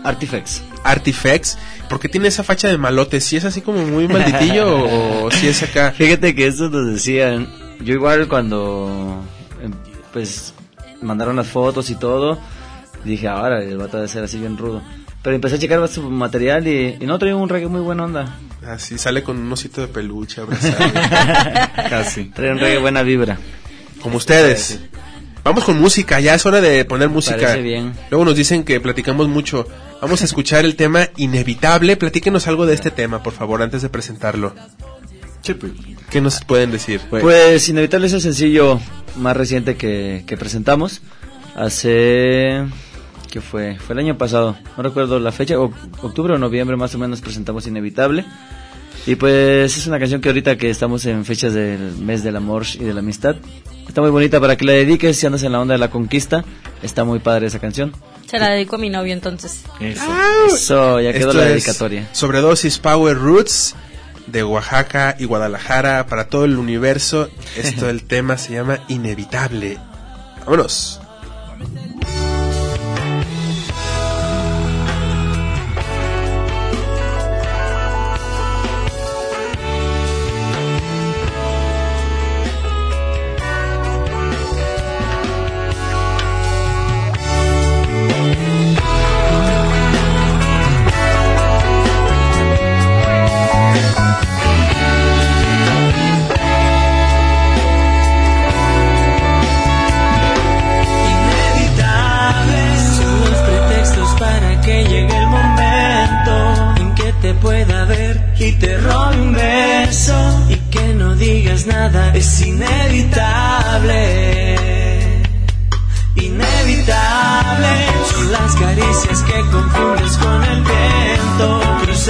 Artifacts. 0.06 0.64
Artifacts, 0.86 1.58
porque 1.90 2.08
tiene 2.08 2.30
esa 2.30 2.46
facha 2.46 2.70
de 2.70 2.78
malote, 2.78 3.20
si 3.20 3.36
es 3.36 3.44
así 3.44 3.60
como 3.60 3.86
muy 3.86 4.08
malditillo 4.08 4.74
o, 4.74 5.26
o 5.26 5.32
si 5.32 5.48
es 5.50 5.62
acá. 5.64 5.92
Fíjate 5.92 6.34
que 6.34 6.48
eso 6.48 6.70
nos 6.70 6.94
decían. 6.94 7.65
Yo 7.82 7.94
igual 7.94 8.28
cuando 8.28 9.22
em, 9.62 9.72
pues 10.14 10.54
mandaron 11.02 11.36
las 11.36 11.48
fotos 11.48 11.90
y 11.90 11.96
todo, 11.96 12.40
dije, 13.04 13.28
ahora 13.28 13.64
el 13.64 13.78
vato 13.78 13.98
debe 13.98 14.10
ser 14.10 14.24
así 14.24 14.40
bien 14.40 14.58
rudo. 14.58 14.82
Pero 15.22 15.36
empecé 15.36 15.56
a 15.56 15.60
checar 15.60 15.88
su 15.88 16.04
material 16.04 16.68
y, 16.68 16.98
y 17.00 17.06
no 17.06 17.18
traía 17.18 17.36
un 17.36 17.50
reggae 17.50 17.68
muy 17.68 17.82
buena 17.82 18.06
onda. 18.06 18.38
Así 18.68 18.98
sale 18.98 19.24
con 19.24 19.38
un 19.38 19.52
osito 19.52 19.82
de 19.82 19.88
peluche 19.88 20.42
abrazado. 20.42 20.78
Casi. 21.90 22.26
Trae 22.26 22.52
un 22.52 22.60
reggae 22.60 22.80
buena 22.80 23.02
vibra. 23.02 23.38
Como 24.02 24.18
ustedes. 24.18 24.82
Vamos 25.44 25.64
con 25.64 25.80
música, 25.80 26.20
ya 26.20 26.34
es 26.34 26.46
hora 26.46 26.60
de 26.60 26.86
poner 26.86 27.10
música. 27.10 27.38
Parece 27.38 27.62
bien. 27.62 27.94
Luego 28.10 28.26
nos 28.26 28.36
dicen 28.36 28.64
que 28.64 28.80
platicamos 28.80 29.28
mucho. 29.28 29.68
Vamos 30.02 30.22
a 30.24 30.26
escuchar 30.26 30.66
el 30.66 30.76
tema 30.76 31.10
Inevitable. 31.18 31.98
Platíquenos 31.98 32.48
algo 32.48 32.66
de 32.66 32.74
este 32.74 32.90
tema, 32.90 33.22
por 33.22 33.34
favor, 33.34 33.62
antes 33.62 33.84
de 33.84 33.90
presentarlo. 33.90 34.54
¿Qué 36.10 36.22
nos 36.22 36.44
pueden 36.44 36.72
decir? 36.72 37.02
Pues 37.10 37.68
Inevitable 37.70 38.08
es 38.08 38.14
el 38.14 38.22
sencillo 38.22 38.80
más 39.18 39.36
reciente 39.38 39.76
que, 39.76 40.24
que 40.26 40.38
presentamos. 40.38 41.02
Hace... 41.56 42.66
¿Qué 43.32 43.42
fue? 43.42 43.78
Fue 43.80 43.94
el 43.94 44.00
año 44.00 44.18
pasado. 44.18 44.56
No 44.78 44.84
recuerdo 44.84 45.20
la 45.20 45.32
fecha. 45.32 45.60
o- 45.60 45.74
octubre 46.02 46.34
o 46.34 46.38
noviembre 46.38 46.78
más 46.78 46.96
o 46.96 46.98
menos 46.98 47.20
presentamos 47.22 47.68
Inevitable. 47.68 48.26
Y 49.06 49.16
pues 49.16 49.78
es 49.78 49.86
una 49.88 50.00
canción 50.00 50.22
que 50.22 50.30
ahorita 50.30 50.58
que 50.58 50.70
estamos 50.70 51.06
en 51.06 51.26
fechas 51.26 51.54
del 51.54 51.96
mes 51.98 52.24
del 52.24 52.38
amor 52.38 52.64
y 52.74 52.84
de 52.86 52.94
la 52.94 53.02
amistad. 53.02 53.36
Está 53.88 54.02
muy 54.02 54.10
bonita 54.10 54.40
para 54.40 54.56
que 54.56 54.66
la 54.66 54.72
dediques 54.72 55.18
si 55.18 55.26
andas 55.28 55.44
en 55.44 55.52
la 55.52 55.60
onda 55.60 55.74
de 55.74 55.78
la 55.80 55.90
conquista. 55.92 56.44
Está 56.82 57.04
muy 57.04 57.20
padre 57.20 57.48
esa 57.48 57.60
canción. 57.60 57.92
Se 58.26 58.40
la 58.40 58.50
dedico 58.50 58.78
a 58.78 58.80
mi 58.80 58.90
novio 58.90 59.14
entonces. 59.14 59.64
Eso, 59.80 61.00
ya 61.02 61.14
quedó 61.14 61.30
Esto 61.32 61.42
la 61.42 61.46
dedicatoria. 61.50 62.08
Sobredosis 62.14 62.80
Power 62.80 63.18
Roots 63.18 63.76
de 64.28 64.44
Oaxaca 64.44 65.16
y 65.20 65.26
Guadalajara 65.26 66.08
para 66.08 66.30
todo 66.30 66.46
el 66.46 66.58
universo. 66.58 67.30
Esto, 67.56 67.90
el 67.90 68.04
tema 68.04 68.38
se 68.38 68.54
llama 68.54 68.80
Inevitable. 68.88 69.78
Vámonos. 70.40 71.02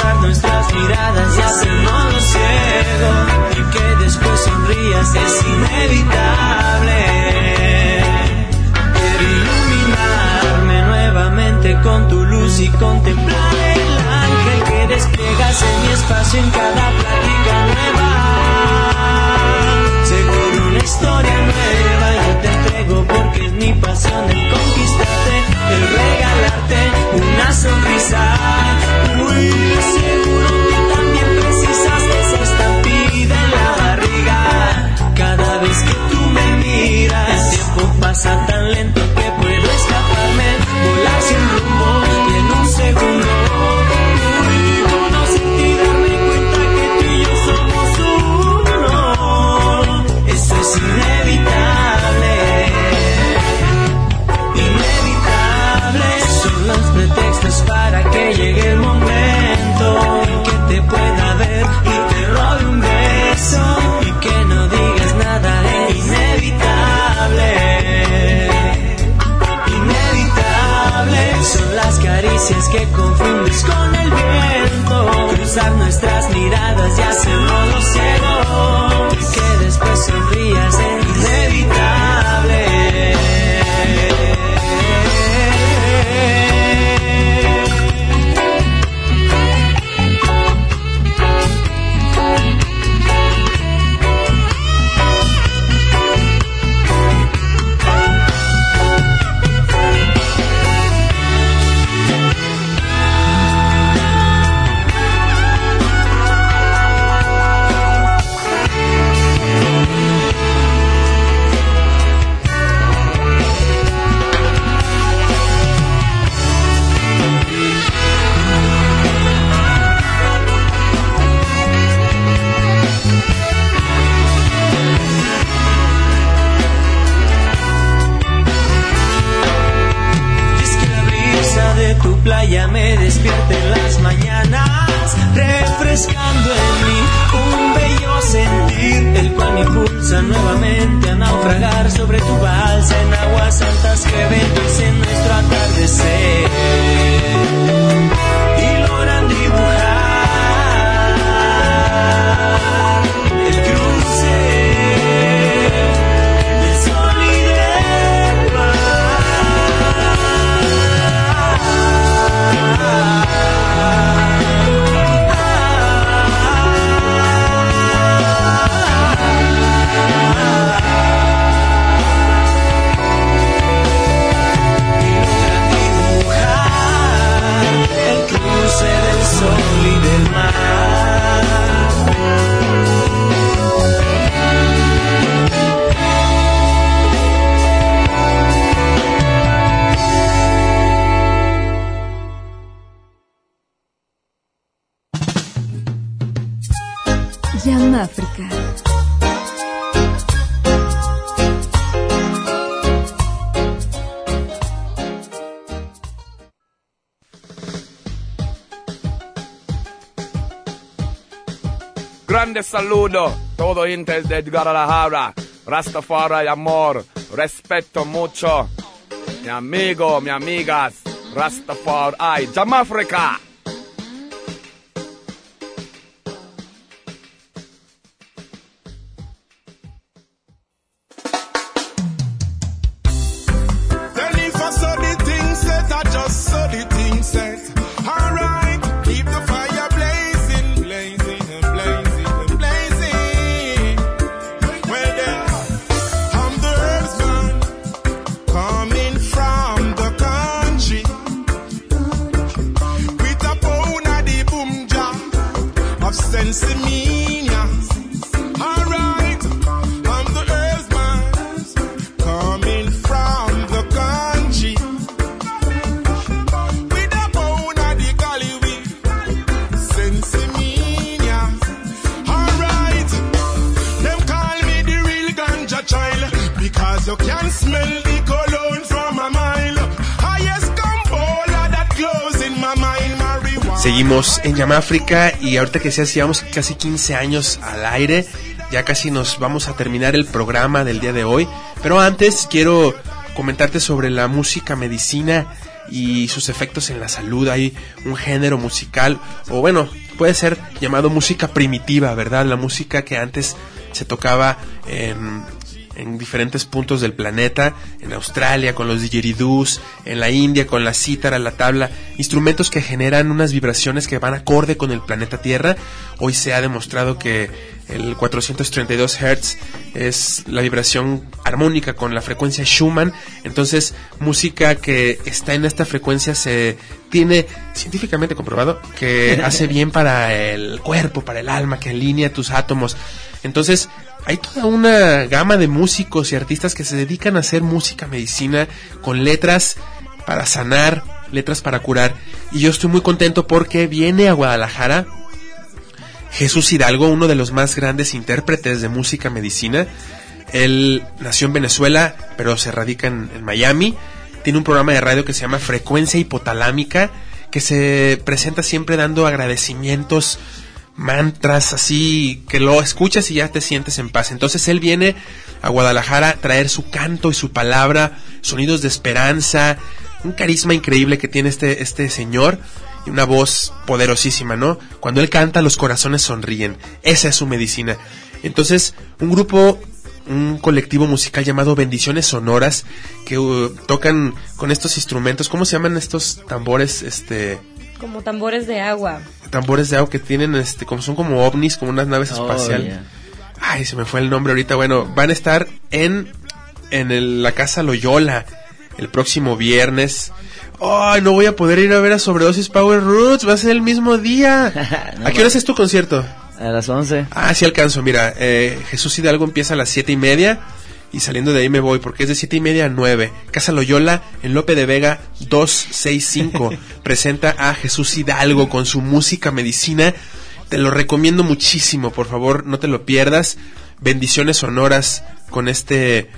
Nuestras 0.04 0.74
miradas 0.74 1.38
y 1.38 1.42
hacernos 1.42 2.24
ciego 2.24 3.12
y 3.52 3.64
que 3.72 4.04
después 4.04 4.40
sonrías 4.42 5.16
es 5.16 5.46
inevitable. 5.46 7.00
Quiero 8.94 9.24
iluminarme 9.24 10.82
nuevamente 10.82 11.80
con 11.82 12.10
tu 12.10 12.26
luz 12.26 12.60
y 12.60 12.68
contemplar 12.70 13.56
el 13.56 13.98
ángel 14.10 14.64
que 14.70 14.88
despliegas 14.96 15.62
en 15.62 15.82
mi 15.82 15.94
espacio 15.94 16.40
en 16.42 16.50
cada 16.50 16.92
plática 16.92 17.35
playa 132.46 132.68
me 132.68 132.98
despierte 132.98 133.58
en 133.58 133.72
las 133.72 134.00
mañanas, 134.02 135.16
refrescando 135.34 136.52
en 136.52 136.88
mí 136.88 137.00
un 137.34 137.74
bello 137.74 138.22
sentir, 138.22 139.18
el 139.18 139.34
cual 139.34 139.54
me 139.54 139.62
impulsa 139.62 140.22
nuevamente 140.22 141.10
a 141.10 141.16
naufragar 141.16 141.90
sobre 141.92 142.20
tu 142.20 142.38
balsa 142.40 143.02
en 143.02 143.14
aguas 143.14 143.58
santas 143.58 144.06
que 144.06 144.26
bendicen 144.26 145.00
nuestro 145.00 145.34
atardecer 145.34 146.46
Saludo, 212.64 213.34
todo 213.58 213.86
Intel 213.88 214.28
de 214.28 214.42
Guadalajara, 214.42 215.34
Rastafari 215.66 216.48
amor, 216.48 217.04
respeto 217.34 218.06
mucho, 218.06 218.70
mi 219.44 219.50
amigo, 219.50 220.22
mi 220.22 220.30
amigas, 220.30 221.02
Rastafari, 221.34 222.48
Jamafrica. 222.54 223.45
En 284.66 284.72
Yamáfrica 284.72 285.32
y 285.42 285.58
ahorita 285.58 285.80
que 285.80 285.92
seas 285.92 286.12
llevamos 286.12 286.42
casi 286.52 286.74
15 286.74 287.14
años 287.14 287.60
al 287.62 287.86
aire, 287.86 288.26
ya 288.72 288.84
casi 288.84 289.12
nos 289.12 289.38
vamos 289.38 289.68
a 289.68 289.76
terminar 289.76 290.16
el 290.16 290.26
programa 290.26 290.84
del 290.84 291.00
día 291.00 291.14
de 291.14 291.24
hoy, 291.24 291.48
pero 291.84 292.00
antes 292.00 292.48
quiero 292.50 292.96
comentarte 293.36 293.80
sobre 293.80 294.10
la 294.10 294.28
música 294.28 294.76
medicina 294.76 295.46
y 295.92 296.30
sus 296.30 296.50
efectos 296.50 296.90
en 296.90 297.00
la 297.00 297.10
salud. 297.10 297.48
Hay 297.48 297.76
un 298.06 298.16
género 298.16 298.58
musical, 298.58 299.20
o 299.50 299.62
bueno, 299.62 299.88
puede 300.18 300.34
ser 300.34 300.58
llamado 300.82 301.12
música 301.12 301.50
primitiva, 301.50 302.16
¿verdad? 302.16 302.48
La 302.48 302.56
música 302.56 303.06
que 303.06 303.20
antes 303.20 303.56
se 303.92 304.04
tocaba 304.04 304.58
en 304.88 306.18
diferentes 306.18 306.66
puntos 306.66 307.02
del 307.02 307.14
planeta, 307.14 307.76
en 308.06 308.14
Australia 308.14 308.76
con 308.76 308.88
los 308.88 309.02
didgeridoos, 309.02 309.82
en 310.06 310.20
la 310.20 310.30
India 310.30 310.68
con 310.68 310.84
la 310.84 310.94
cítara, 310.94 311.40
la 311.40 311.52
tabla, 311.52 311.90
instrumentos 312.18 312.70
que 312.70 312.82
generan 312.82 313.32
unas 313.32 313.52
vibraciones 313.52 314.08
que 314.08 314.20
van 314.20 314.34
acorde 314.34 314.78
con 314.78 314.92
el 314.92 315.02
planeta 315.02 315.42
Tierra. 315.42 315.76
Hoy 316.20 316.34
se 316.34 316.54
ha 316.54 316.62
demostrado 316.62 317.18
que 317.20 317.50
el 317.90 318.16
432 318.16 319.20
Hz 319.20 319.58
es 319.94 320.44
la 320.48 320.62
vibración 320.62 321.24
armónica 321.44 321.94
con 321.94 322.16
la 322.16 322.22
frecuencia 322.22 322.64
Schumann, 322.64 323.14
entonces 323.44 323.94
música 324.20 324.76
que 324.76 325.20
está 325.26 325.54
en 325.54 325.66
esta 325.66 325.86
frecuencia 325.86 326.34
se 326.34 326.78
tiene 327.10 327.46
científicamente 327.74 328.36
comprobado 328.36 328.82
que 328.98 329.40
hace 329.44 329.68
bien 329.76 329.92
para 329.92 330.34
el 330.34 330.80
cuerpo, 330.82 331.24
para 331.24 331.40
el 331.40 331.50
alma, 331.50 331.80
que 331.80 331.92
alinea 331.92 332.34
tus 332.34 332.52
átomos. 332.52 332.98
Entonces, 333.44 333.90
hay 334.26 334.38
toda 334.38 334.66
una 334.66 335.26
gama 335.26 335.58
de 335.58 335.68
músicos 335.68 336.32
y 336.32 336.36
artistas 336.36 336.74
que 336.74 336.84
se 336.84 336.96
dedican 336.96 337.38
a 337.38 337.42
hacer 337.42 337.62
música 337.62 338.08
medicina 338.08 338.68
con 339.02 339.24
letras 339.24 339.78
para 340.26 340.46
sanar, 340.46 341.04
letras 341.32 341.62
para 341.62 341.80
curar. 341.80 342.16
Y 342.52 342.60
yo 342.60 342.70
estoy 342.70 342.90
muy 342.90 343.02
contento 343.02 343.48
porque 343.48 343.88
viene 343.88 344.28
a 344.28 344.34
Guadalajara 344.34 345.06
Jesús 346.36 346.74
Hidalgo, 346.74 347.08
uno 347.08 347.28
de 347.28 347.36
los 347.36 347.54
más 347.54 347.76
grandes 347.76 348.14
intérpretes 348.14 348.82
de 348.82 348.90
música 348.90 349.30
medicina. 349.30 349.88
Él 350.52 351.04
nació 351.20 351.48
en 351.48 351.54
Venezuela, 351.54 352.16
pero 352.36 352.58
se 352.58 352.72
radica 352.72 353.08
en, 353.08 353.44
Miami. 353.44 353.96
Tiene 354.44 354.58
un 354.58 354.66
programa 354.66 354.92
de 354.92 355.02
radio 355.02 355.24
que 355.24 355.34
se 355.34 355.42
llama 355.42 355.60
Frecuencia 355.60 356.20
Hipotalámica, 356.20 357.10
que 357.52 357.62
se 357.62 358.22
presenta 358.26 358.64
siempre 358.64 358.98
dando 358.98 359.28
agradecimientos, 359.28 360.38
mantras, 360.96 361.74
así 361.74 362.44
que 362.48 362.60
lo 362.60 362.82
escuchas 362.82 363.30
y 363.32 363.36
ya 363.36 363.50
te 363.50 363.62
sientes 363.62 364.00
en 364.00 364.10
paz. 364.10 364.32
Entonces 364.32 364.68
él 364.68 364.80
viene 364.80 365.16
a 365.62 365.70
Guadalajara 365.70 366.30
a 366.30 366.36
traer 366.36 366.70
su 366.70 366.90
canto 366.90 367.32
y 367.32 367.34
su 367.34 367.52
palabra, 367.52 368.18
sonidos 368.42 368.82
de 368.82 368.88
esperanza, 368.88 369.78
un 370.24 370.32
carisma 370.32 370.74
increíble 370.74 371.18
que 371.18 371.28
tiene 371.28 371.50
este, 371.50 371.82
este 371.84 372.10
señor 372.10 372.60
y 373.06 373.10
una 373.10 373.26
voz 373.26 373.74
poderosísima, 373.86 374.56
¿no? 374.56 374.80
Cuando 375.00 375.22
él 375.22 375.30
canta, 375.30 375.62
los 375.62 375.78
corazones 375.78 376.24
sonríen. 376.24 376.78
Esa 377.04 377.30
es 377.30 377.36
su 377.36 377.46
medicina. 377.46 377.98
Entonces, 378.42 378.96
un 379.20 379.32
grupo, 379.32 379.80
un 380.28 380.58
colectivo 380.58 381.08
musical 381.08 381.44
llamado 381.44 381.76
Bendiciones 381.76 382.26
Sonoras, 382.26 382.86
que 383.26 383.38
uh, 383.38 383.70
tocan 383.88 384.34
con 384.56 384.72
estos 384.72 384.98
instrumentos, 384.98 385.50
¿cómo 385.50 385.66
se 385.66 385.74
llaman 385.74 385.98
estos 385.98 386.42
tambores? 386.48 387.04
Este, 387.04 387.60
Como 388.00 388.22
tambores 388.22 388.68
de 388.68 388.82
agua. 388.82 389.22
tambores 389.50 389.90
de 389.90 389.98
agua 389.98 390.10
que 390.10 390.20
tienen, 390.20 390.56
este, 390.56 390.86
como 390.86 391.02
son 391.02 391.16
como 391.16 391.46
ovnis, 391.46 391.78
como 391.78 391.92
unas 391.92 392.08
naves 392.08 392.32
Oh, 392.34 392.42
espaciales. 392.50 392.88
yeah. 392.88 393.04
Ay, 393.62 393.86
se 393.86 393.96
me 393.96 394.04
fue 394.06 394.20
el 394.20 394.30
nombre 394.30 394.52
ahorita. 394.52 394.76
Bueno, 394.76 395.06
van 395.16 395.30
a 395.30 395.34
estar 395.34 395.68
en, 395.92 396.32
en 396.92 397.12
el- 397.12 397.42
la 397.42 397.54
casa 397.54 397.84
Loyola 397.84 398.46
el 398.98 399.08
próximo 399.10 399.56
viernes. 399.56 400.32
Ay, 400.82 401.22
no 401.22 401.32
voy 401.32 401.46
a 401.46 401.56
poder 401.56 401.80
ir 401.80 401.94
a 401.94 402.00
ver 402.02 402.12
a 402.12 402.20
Sobredosis 402.20 402.68
Power 402.70 403.02
Roots, 403.02 403.48
va 403.48 403.54
a 403.54 403.58
ser 403.58 403.72
el 403.72 403.82
mismo 403.82 404.18
día. 404.18 404.68
¿A 405.24 405.32
qué 405.32 405.40
hora 405.40 405.48
es 405.48 405.64
tu 405.66 405.74
concierto? 405.74 406.24
A 406.60 406.64
las 406.66 406.88
11. 406.90 407.28
Ah, 407.32 407.54
sí 407.54 407.64
alcanzo, 407.66 408.02
mira, 408.04 408.34
eh, 408.38 408.78
Jesús 408.90 409.18
Hidalgo 409.20 409.46
empieza 409.46 409.74
a 409.74 409.78
las 409.78 409.90
siete 409.90 410.12
y 410.12 410.18
media 410.18 410.60
y 411.16 411.22
saliendo 411.22 411.54
de 411.54 411.62
ahí 411.62 411.70
me 411.70 411.80
voy 411.80 412.00
porque 412.00 412.24
es 412.24 412.30
de 412.30 412.36
siete 412.36 412.58
y 412.58 412.60
media 412.62 412.86
a 412.86 412.90
nueve. 412.90 413.32
Casa 413.52 413.72
Loyola 413.72 414.22
en 414.44 414.54
Lope 414.54 414.76
de 414.76 414.86
Vega 414.86 415.22
265 415.40 416.74
presenta 417.04 417.56
a 417.58 417.74
Jesús 417.74 418.18
Hidalgo 418.18 418.68
con 418.68 418.86
su 418.86 419.00
música 419.00 419.52
medicina. 419.52 420.14
Te 420.68 420.78
lo 420.78 420.92
recomiendo 420.92 421.44
muchísimo, 421.44 422.12
por 422.12 422.28
favor, 422.28 422.66
no 422.66 422.80
te 422.80 422.90
lo 422.90 423.06
pierdas. 423.06 423.58
Bendiciones 424.02 424.58
sonoras 424.58 425.24
con 425.50 425.70
este 425.70 426.30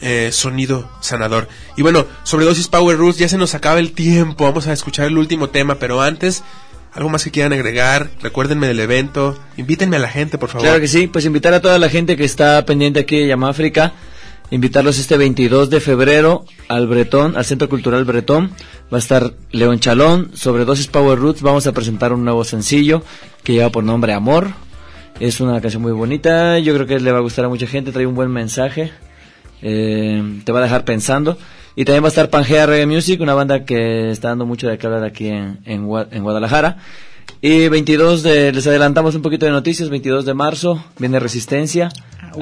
eh, 0.00 0.30
sonido 0.32 0.90
sanador. 1.00 1.48
Y 1.76 1.82
bueno, 1.82 2.06
sobredosis 2.24 2.66
Power 2.66 2.98
Roots, 2.98 3.18
ya 3.18 3.28
se 3.28 3.38
nos 3.38 3.54
acaba 3.54 3.78
el 3.78 3.92
tiempo. 3.92 4.42
Vamos 4.42 4.66
a 4.66 4.72
escuchar 4.72 5.06
el 5.06 5.18
último 5.18 5.50
tema, 5.50 5.76
pero 5.76 6.02
antes, 6.02 6.42
algo 6.92 7.10
más 7.10 7.22
que 7.22 7.30
quieran 7.30 7.52
agregar. 7.52 8.10
Recuérdenme 8.22 8.66
del 8.66 8.80
evento. 8.80 9.38
Invítenme 9.56 9.96
a 9.96 10.00
la 10.00 10.08
gente, 10.08 10.36
por 10.36 10.48
favor. 10.48 10.66
Claro 10.66 10.80
que 10.80 10.88
sí, 10.88 11.06
pues 11.06 11.24
invitar 11.24 11.54
a 11.54 11.60
toda 11.60 11.78
la 11.78 11.88
gente 11.88 12.16
que 12.16 12.24
está 12.24 12.64
pendiente 12.66 13.00
aquí 13.00 13.20
de 13.20 13.28
Yamáfrica, 13.28 13.92
invitarlos 14.50 14.98
este 14.98 15.16
22 15.16 15.70
de 15.70 15.80
febrero 15.80 16.44
al 16.68 16.86
Bretón, 16.86 17.36
al 17.36 17.44
Centro 17.44 17.68
Cultural 17.68 18.04
Bretón. 18.04 18.50
Va 18.92 18.98
a 18.98 19.00
estar 19.00 19.32
León 19.50 19.80
Chalón, 19.80 20.30
Sobredosis 20.34 20.86
Power 20.86 21.18
Roots, 21.18 21.42
vamos 21.42 21.66
a 21.66 21.72
presentar 21.72 22.12
un 22.12 22.24
nuevo 22.24 22.44
sencillo 22.44 23.02
que 23.42 23.54
lleva 23.54 23.70
por 23.70 23.82
nombre 23.84 24.12
Amor. 24.12 24.48
Es 25.18 25.40
una 25.40 25.60
canción 25.60 25.82
muy 25.82 25.92
bonita, 25.92 26.58
yo 26.58 26.74
creo 26.74 26.86
que 26.86 27.00
le 27.00 27.10
va 27.10 27.18
a 27.18 27.22
gustar 27.22 27.44
a 27.46 27.48
mucha 27.48 27.66
gente, 27.66 27.90
trae 27.90 28.06
un 28.06 28.14
buen 28.14 28.30
mensaje, 28.30 28.92
eh, 29.62 30.40
te 30.44 30.52
va 30.52 30.58
a 30.60 30.62
dejar 30.62 30.84
pensando. 30.84 31.38
Y 31.74 31.84
también 31.84 32.02
va 32.04 32.08
a 32.08 32.10
estar 32.10 32.30
Pangea 32.30 32.66
Reggae 32.66 32.86
Music, 32.86 33.20
una 33.20 33.34
banda 33.34 33.64
que 33.64 34.10
está 34.10 34.28
dando 34.28 34.46
mucho 34.46 34.66
de 34.68 34.78
qué 34.78 34.86
hablar 34.86 35.04
aquí 35.04 35.28
en, 35.28 35.58
en, 35.66 35.86
Gua- 35.86 36.08
en 36.10 36.22
Guadalajara. 36.22 36.78
Y 37.40 37.68
22 37.68 38.22
de, 38.22 38.52
les 38.52 38.66
adelantamos 38.66 39.14
un 39.14 39.22
poquito 39.22 39.46
de 39.46 39.52
noticias, 39.52 39.88
22 39.90 40.24
de 40.24 40.34
marzo 40.34 40.82
viene 40.98 41.20
Resistencia 41.20 41.90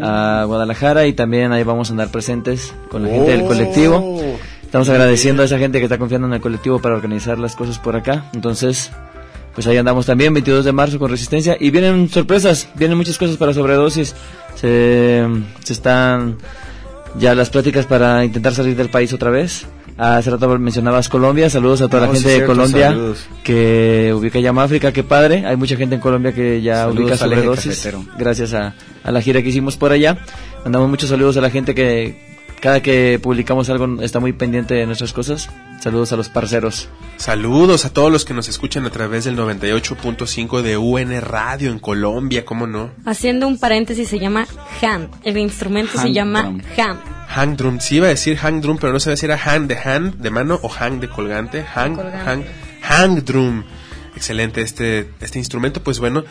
a 0.03 0.45
Guadalajara 0.47 1.07
y 1.07 1.13
también 1.13 1.53
ahí 1.53 1.63
vamos 1.63 1.91
a 1.91 1.93
andar 1.93 2.11
presentes 2.11 2.75
con 2.91 3.03
la 3.03 3.11
gente 3.11 3.31
del 3.31 3.45
colectivo. 3.45 4.21
Estamos 4.63 4.89
agradeciendo 4.89 5.43
a 5.43 5.47
esa 5.47 5.59
gente 5.59 5.79
que 5.79 5.85
está 5.85 5.99
confiando 5.99 6.27
en 6.27 6.35
el 6.35 6.41
colectivo 6.41 6.81
para 6.81 6.97
organizar 6.97 7.39
las 7.39 7.55
cosas 7.55 7.79
por 7.79 7.95
acá. 7.95 8.31
Entonces, 8.35 8.91
pues 9.55 9.67
ahí 9.69 9.77
andamos 9.77 10.07
también, 10.07 10.35
22 10.35 10.65
de 10.65 10.73
marzo 10.73 10.99
con 10.99 11.11
Resistencia. 11.11 11.57
Y 11.61 11.71
vienen 11.71 12.09
sorpresas, 12.09 12.69
vienen 12.75 12.97
muchas 12.99 13.17
cosas 13.17 13.37
para 13.37 13.55
sobredosis. 13.55 14.15
Se, 14.57 15.25
se 15.63 15.73
están 15.73 16.39
ya 17.17 17.35
las 17.35 17.51
pláticas 17.51 17.87
para 17.87 18.25
intentar 18.25 18.53
salir 18.53 18.77
del 18.77 18.89
país 18.89 19.13
otra 19.13 19.31
vez. 19.31 19.67
Hace 19.97 20.31
rato 20.31 20.59
mencionabas 20.59 21.09
Colombia, 21.09 21.49
saludos 21.49 21.81
a 21.83 21.89
toda 21.89 22.07
No, 22.07 22.13
la 22.13 22.19
sí, 22.19 22.23
gente 22.25 22.29
de 22.31 22.35
cierto, 22.37 22.53
Colombia 22.53 22.89
saludos. 22.89 23.27
que 23.45 24.13
ubica 24.17 24.41
Yamáfrica, 24.41 24.93
qué 24.93 25.05
padre. 25.05 25.47
Hay 25.47 25.57
mucha 25.57 25.77
gente 25.77 25.95
en 25.95 26.01
Colombia 26.01 26.33
que 26.33 26.61
ya 26.63 26.79
Saludos 26.87 27.01
ubica 27.01 27.17
sobredosis. 27.17 27.89
Gracias 28.19 28.55
a, 28.55 28.75
a 29.05 29.13
la 29.13 29.21
gira 29.21 29.41
que 29.43 29.51
hicimos 29.51 29.77
por 29.77 29.93
allá. 29.93 30.19
Mandamos 30.65 30.89
muchos 30.89 31.11
saludos 31.11 31.37
a 31.37 31.41
la 31.41 31.51
gente 31.51 31.75
que 31.77 32.35
cada 32.61 32.83
que 32.83 33.21
publicamos 33.23 33.69
algo 33.71 34.03
está 34.03 34.19
muy 34.21 34.33
pendiente 34.33 34.75
de 34.75 34.87
nuestras 34.87 35.13
cosas. 35.13 35.49
Saludos 35.81 36.13
a 36.13 36.17
los 36.17 36.29
parceros. 36.29 36.89
Saludos 37.17 37.85
a 37.85 37.93
todos 37.93 38.11
los 38.11 38.25
que 38.25 38.35
nos 38.35 38.49
escuchan 38.49 38.87
a 38.87 38.91
través 38.91 39.25
del 39.25 39.37
98.5 39.37 40.63
de 40.63 40.77
UN 40.77 41.21
Radio 41.21 41.71
en 41.71 41.79
Colombia, 41.79 42.45
¿cómo 42.45 42.67
no? 42.67 42.91
Haciendo 43.05 43.47
un 43.47 43.59
paréntesis, 43.59 44.09
se 44.09 44.19
llama 44.19 44.47
hand. 44.83 45.11
El 45.23 45.37
instrumento 45.37 45.99
se 45.99 46.13
llama 46.13 46.43
drum. 46.43 46.61
hand. 46.79 47.01
Hang 47.35 47.57
drum, 47.57 47.81
sí 47.81 47.97
iba 47.97 48.07
a 48.07 48.11
decir 48.11 48.39
hang 48.39 48.61
drum, 48.61 48.79
pero 48.79 48.93
no 48.93 49.01
sabía 49.01 49.17
si 49.17 49.27
era 49.27 49.37
hand 49.37 49.69
de 49.69 49.77
hand, 49.77 50.21
de 50.23 50.31
mano, 50.31 50.61
o 50.63 50.69
hang 50.69 51.01
de 51.01 51.09
colgante. 51.09 51.65
Hang, 51.65 51.97
colgante. 51.97 52.19
hang, 52.25 52.45
hang 52.83 53.25
drum. 53.25 53.65
Excelente 54.15 54.61
este, 54.61 55.11
este 55.21 55.41
instrumento, 55.41 55.83
pues 55.83 55.99
bueno, 55.99 56.25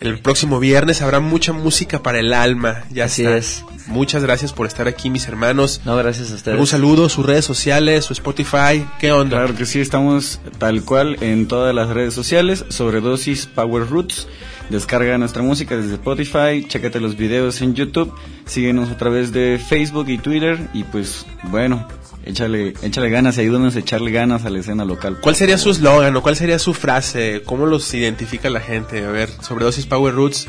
el 0.00 0.18
próximo 0.18 0.60
viernes 0.60 1.02
habrá 1.02 1.20
mucha 1.20 1.52
música 1.52 2.02
para 2.02 2.18
el 2.20 2.32
alma. 2.32 2.84
Ya 2.90 3.04
Así 3.04 3.22
está. 3.24 3.36
es. 3.36 3.64
Muchas 3.86 4.22
gracias 4.22 4.52
por 4.52 4.66
estar 4.66 4.88
aquí, 4.88 5.10
mis 5.10 5.28
hermanos. 5.28 5.80
No, 5.84 5.96
gracias 5.96 6.32
a 6.32 6.34
ustedes. 6.34 6.58
Un 6.58 6.66
saludo, 6.66 7.08
sus 7.08 7.24
redes 7.24 7.44
sociales, 7.44 8.04
su 8.04 8.12
Spotify, 8.12 8.84
¿qué 8.98 9.12
onda? 9.12 9.38
Claro 9.38 9.54
que 9.54 9.64
sí, 9.64 9.80
estamos 9.80 10.40
tal 10.58 10.82
cual 10.82 11.16
en 11.20 11.46
todas 11.46 11.74
las 11.74 11.88
redes 11.90 12.12
sociales, 12.12 12.64
sobredosis 12.68 13.46
Power 13.46 13.88
Roots. 13.88 14.26
Descarga 14.70 15.16
nuestra 15.16 15.42
música 15.42 15.76
desde 15.76 15.94
Spotify, 15.94 16.66
chécate 16.66 16.98
los 16.98 17.16
videos 17.16 17.62
en 17.62 17.74
YouTube, 17.74 18.12
síguenos 18.46 18.90
a 18.90 18.96
través 18.96 19.30
de 19.30 19.60
Facebook 19.64 20.08
y 20.08 20.18
Twitter 20.18 20.58
y 20.74 20.82
pues 20.82 21.24
bueno, 21.44 21.86
échale, 22.26 22.74
échale 22.82 23.08
ganas 23.10 23.38
y 23.38 23.42
ayúdanos 23.42 23.76
a 23.76 23.78
echarle 23.78 24.10
ganas 24.10 24.44
a 24.44 24.50
la 24.50 24.58
escena 24.58 24.84
local. 24.84 25.18
¿Cuál 25.20 25.36
sería 25.36 25.56
su 25.56 25.70
eslogan 25.70 26.14
o 26.16 26.22
cuál 26.22 26.36
sería 26.36 26.58
su 26.58 26.74
frase? 26.74 27.42
¿Cómo 27.44 27.66
los 27.66 27.92
identifica 27.94 28.50
la 28.50 28.60
gente? 28.60 29.04
A 29.04 29.10
ver, 29.10 29.30
sobredosis 29.40 29.86
Power 29.86 30.14
Roots. 30.14 30.48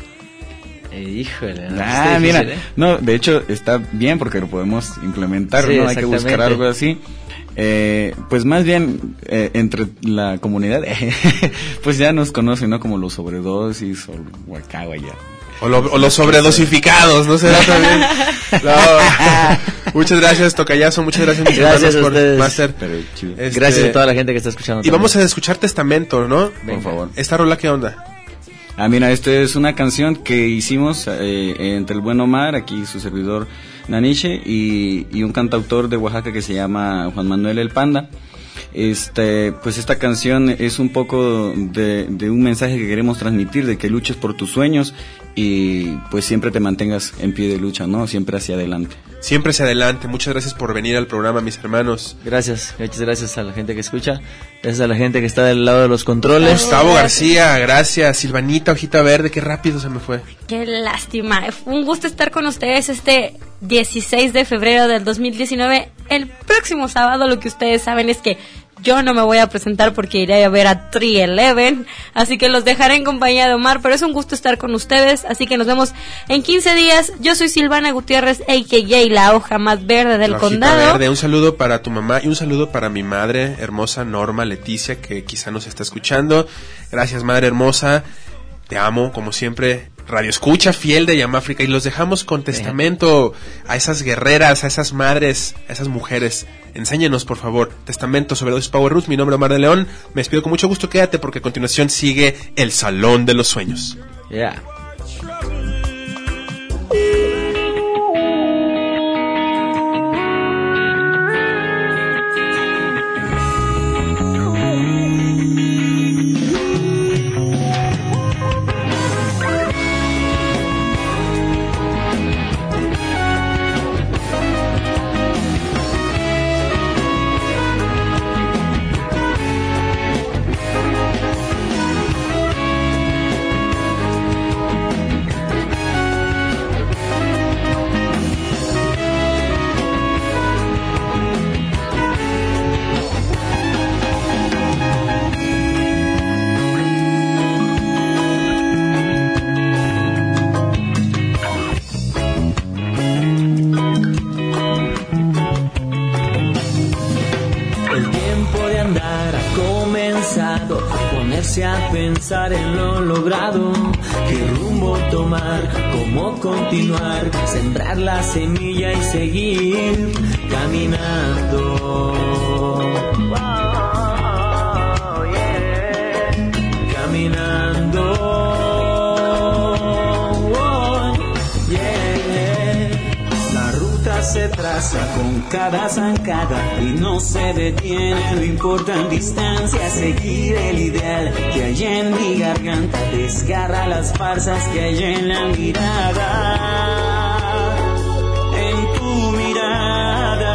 Eh, 0.90 1.02
híjole. 1.02 1.68
Ah, 1.78 2.16
está 2.16 2.20
mira, 2.20 2.42
¿eh? 2.42 2.58
no, 2.76 2.98
de 2.98 3.14
hecho 3.14 3.42
está 3.48 3.78
bien 3.92 4.18
porque 4.18 4.40
lo 4.40 4.48
podemos 4.48 4.92
implementar, 5.02 5.66
Sí, 5.66 5.76
¿no? 5.76 5.88
Hay 5.88 5.96
que 5.96 6.04
buscar 6.04 6.40
algo 6.40 6.64
así. 6.64 6.98
Eh, 7.60 8.14
pues 8.28 8.44
más 8.44 8.62
bien 8.62 9.16
eh, 9.26 9.50
entre 9.54 9.86
la 10.02 10.38
comunidad, 10.38 10.82
pues 11.82 11.98
ya 11.98 12.12
nos 12.12 12.30
conocen, 12.30 12.70
¿no? 12.70 12.80
Como 12.80 12.98
los 12.98 13.14
sobredosis 13.14 14.08
o 14.08 14.14
Huacagua 14.46 14.96
ya. 14.96 15.14
O, 15.60 15.68
lo- 15.68 15.78
o 15.92 15.98
los 15.98 16.14
sobredosificados, 16.14 17.26
¿no 17.26 17.36
será 17.38 17.58
también? 17.60 18.00
No. 18.64 18.72
Muchas 19.94 20.20
gracias, 20.20 20.54
Tocayazo. 20.54 21.02
Muchas 21.02 21.22
gracias, 21.26 21.48
mis 21.48 21.58
Gracias 21.58 21.96
a 21.96 22.00
por. 22.00 22.12
Master. 22.38 22.74
Este, 23.36 23.50
Gracias 23.60 23.88
a 23.88 23.92
toda 23.92 24.06
la 24.06 24.14
gente 24.14 24.32
que 24.32 24.38
está 24.38 24.48
escuchando. 24.50 24.86
Y 24.86 24.90
vamos 24.90 25.14
a 25.16 25.22
escuchar 25.22 25.56
Testamento, 25.58 26.26
¿no? 26.26 26.50
Por 26.66 26.82
favor. 26.82 27.10
¿Esta 27.16 27.36
rola 27.36 27.58
qué 27.58 27.68
onda? 27.68 28.04
Ah, 28.76 28.88
mira, 28.88 29.10
esta 29.10 29.30
es 29.32 29.56
una 29.56 29.74
canción 29.74 30.16
que 30.16 30.46
hicimos 30.48 31.06
eh, 31.08 31.54
entre 31.76 31.96
el 31.96 32.00
buen 32.00 32.20
Omar, 32.20 32.54
aquí 32.54 32.86
su 32.86 33.00
servidor 33.00 33.48
Naniche, 33.88 34.34
y, 34.44 35.06
y 35.12 35.24
un 35.24 35.32
cantautor 35.32 35.88
de 35.88 35.96
Oaxaca 35.96 36.32
que 36.32 36.42
se 36.42 36.54
llama 36.54 37.10
Juan 37.12 37.26
Manuel 37.26 37.58
El 37.58 37.70
Panda. 37.70 38.08
Este, 38.72 39.52
pues 39.52 39.78
esta 39.78 39.98
canción 39.98 40.50
es 40.50 40.78
un 40.78 40.90
poco 40.90 41.52
de, 41.56 42.06
de 42.08 42.30
un 42.30 42.42
mensaje 42.42 42.78
que 42.78 42.86
queremos 42.86 43.18
transmitir, 43.18 43.66
de 43.66 43.78
que 43.78 43.88
luches 43.88 44.16
por 44.16 44.34
tus 44.34 44.50
sueños 44.50 44.94
y 45.40 45.96
pues 46.10 46.24
siempre 46.24 46.50
te 46.50 46.58
mantengas 46.58 47.14
en 47.20 47.32
pie 47.32 47.46
de 47.46 47.58
lucha, 47.58 47.86
¿no? 47.86 48.08
Siempre 48.08 48.36
hacia 48.36 48.56
adelante. 48.56 48.96
Siempre 49.20 49.50
hacia 49.50 49.66
adelante. 49.66 50.08
Muchas 50.08 50.34
gracias 50.34 50.52
por 50.52 50.74
venir 50.74 50.96
al 50.96 51.06
programa, 51.06 51.40
mis 51.40 51.56
hermanos. 51.58 52.16
Gracias, 52.24 52.74
muchas 52.76 53.00
gracias 53.00 53.38
a 53.38 53.44
la 53.44 53.52
gente 53.52 53.74
que 53.74 53.80
escucha, 53.80 54.20
gracias 54.62 54.80
a 54.80 54.88
la 54.88 54.96
gente 54.96 55.20
que 55.20 55.26
está 55.26 55.44
del 55.44 55.64
lado 55.64 55.82
de 55.82 55.88
los 55.88 56.02
controles. 56.02 56.62
Gustavo 56.62 56.92
García, 56.92 57.56
gracias. 57.58 58.16
Silvanita, 58.16 58.72
hojita 58.72 59.00
verde, 59.02 59.30
qué 59.30 59.40
rápido 59.40 59.78
se 59.78 59.88
me 59.88 60.00
fue. 60.00 60.20
Qué 60.48 60.66
lástima. 60.66 61.52
Fue 61.52 61.72
un 61.72 61.84
gusto 61.84 62.08
estar 62.08 62.32
con 62.32 62.44
ustedes 62.44 62.88
este 62.88 63.34
16 63.60 64.32
de 64.32 64.44
febrero 64.44 64.88
del 64.88 65.04
2019. 65.04 65.90
El 66.08 66.26
próximo 66.28 66.88
sábado 66.88 67.26
lo 67.26 67.38
que 67.40 67.48
ustedes 67.48 67.82
saben 67.82 68.08
es 68.08 68.18
que 68.18 68.38
yo 68.80 69.02
no 69.02 69.12
me 69.12 69.22
voy 69.22 69.38
a 69.38 69.48
presentar 69.48 69.92
porque 69.92 70.18
iré 70.18 70.44
a 70.44 70.48
ver 70.48 70.68
a 70.68 70.90
311. 70.90 71.84
Así 72.14 72.38
que 72.38 72.48
los 72.48 72.64
dejaré 72.64 72.94
en 72.94 73.02
compañía 73.04 73.48
de 73.48 73.54
Omar. 73.54 73.80
Pero 73.82 73.94
es 73.94 74.02
un 74.02 74.12
gusto 74.12 74.36
estar 74.36 74.56
con 74.56 74.72
ustedes. 74.74 75.24
Así 75.24 75.46
que 75.46 75.56
nos 75.56 75.66
vemos 75.66 75.94
en 76.28 76.44
15 76.44 76.74
días. 76.76 77.12
Yo 77.18 77.34
soy 77.34 77.48
Silvana 77.48 77.90
Gutiérrez, 77.90 78.40
a.k.a. 78.42 79.12
la 79.12 79.34
hoja 79.34 79.58
más 79.58 79.84
verde 79.86 80.18
del 80.18 80.32
La 80.32 80.38
condado. 80.38 80.92
verde. 80.92 81.08
Un 81.08 81.16
saludo 81.16 81.56
para 81.56 81.82
tu 81.82 81.90
mamá 81.90 82.20
y 82.22 82.28
un 82.28 82.36
saludo 82.36 82.70
para 82.70 82.88
mi 82.88 83.02
madre 83.02 83.56
hermosa 83.58 84.04
Norma 84.04 84.44
Leticia, 84.44 85.00
que 85.00 85.24
quizá 85.24 85.50
nos 85.50 85.66
está 85.66 85.82
escuchando. 85.82 86.46
Gracias, 86.92 87.24
madre 87.24 87.48
hermosa. 87.48 88.04
Te 88.68 88.78
amo, 88.78 89.12
como 89.12 89.32
siempre. 89.32 89.90
Radio 90.08 90.30
Escucha, 90.30 90.72
fiel 90.72 91.06
de 91.06 91.16
Yamáfrica. 91.16 91.62
Y 91.62 91.66
los 91.66 91.84
dejamos 91.84 92.24
con 92.24 92.42
testamento 92.42 93.34
a 93.66 93.76
esas 93.76 94.02
guerreras, 94.02 94.64
a 94.64 94.66
esas 94.66 94.92
madres, 94.92 95.54
a 95.68 95.72
esas 95.72 95.88
mujeres. 95.88 96.46
Enséñenos, 96.74 97.24
por 97.24 97.36
favor. 97.36 97.70
Testamento 97.84 98.34
sobre 98.34 98.54
los 98.54 98.68
Power 98.68 98.92
Roots. 98.92 99.08
Mi 99.08 99.16
nombre 99.16 99.34
es 99.34 99.36
Omar 99.36 99.52
de 99.52 99.58
León. 99.58 99.86
Me 100.14 100.20
despido 100.20 100.42
con 100.42 100.50
mucho 100.50 100.68
gusto. 100.68 100.88
Quédate 100.88 101.18
porque 101.18 101.40
a 101.40 101.42
continuación 101.42 101.90
sigue 101.90 102.36
El 102.56 102.72
Salón 102.72 103.26
de 103.26 103.34
los 103.34 103.48
Sueños. 103.48 103.98
Yeah. 104.30 104.62
Pensar 161.98 162.52
en 162.52 162.76
lo 162.76 163.00
logrado, 163.00 163.72
qué 164.28 164.46
rumbo 164.56 164.96
tomar, 165.10 165.68
cómo 165.90 166.38
continuar, 166.38 167.28
sembrar 167.44 167.98
la 167.98 168.22
semilla 168.22 168.92
y 168.92 169.02
seguir 169.02 170.12
caminando. 170.48 172.14
Se 184.32 184.48
traza 184.48 184.98
con 185.16 185.40
cada 185.48 185.88
zancada 185.88 186.60
y 186.82 186.92
no 187.00 187.18
se 187.18 187.54
detiene, 187.54 188.34
no 188.34 188.44
importa 188.44 188.94
en 188.94 189.08
distancia, 189.08 189.88
seguir 189.88 190.54
el 190.54 190.78
ideal 190.78 191.32
que 191.54 191.64
hay 191.64 191.84
en 191.84 192.12
mi 192.14 192.38
garganta, 192.38 193.00
desgarra 193.10 193.86
las 193.86 194.12
farsas 194.12 194.62
que 194.68 194.80
hay 194.80 195.02
en 195.02 195.28
la 195.28 195.46
mirada. 195.46 196.58
En 198.54 198.92
tu 198.98 199.30
mirada, 199.38 200.52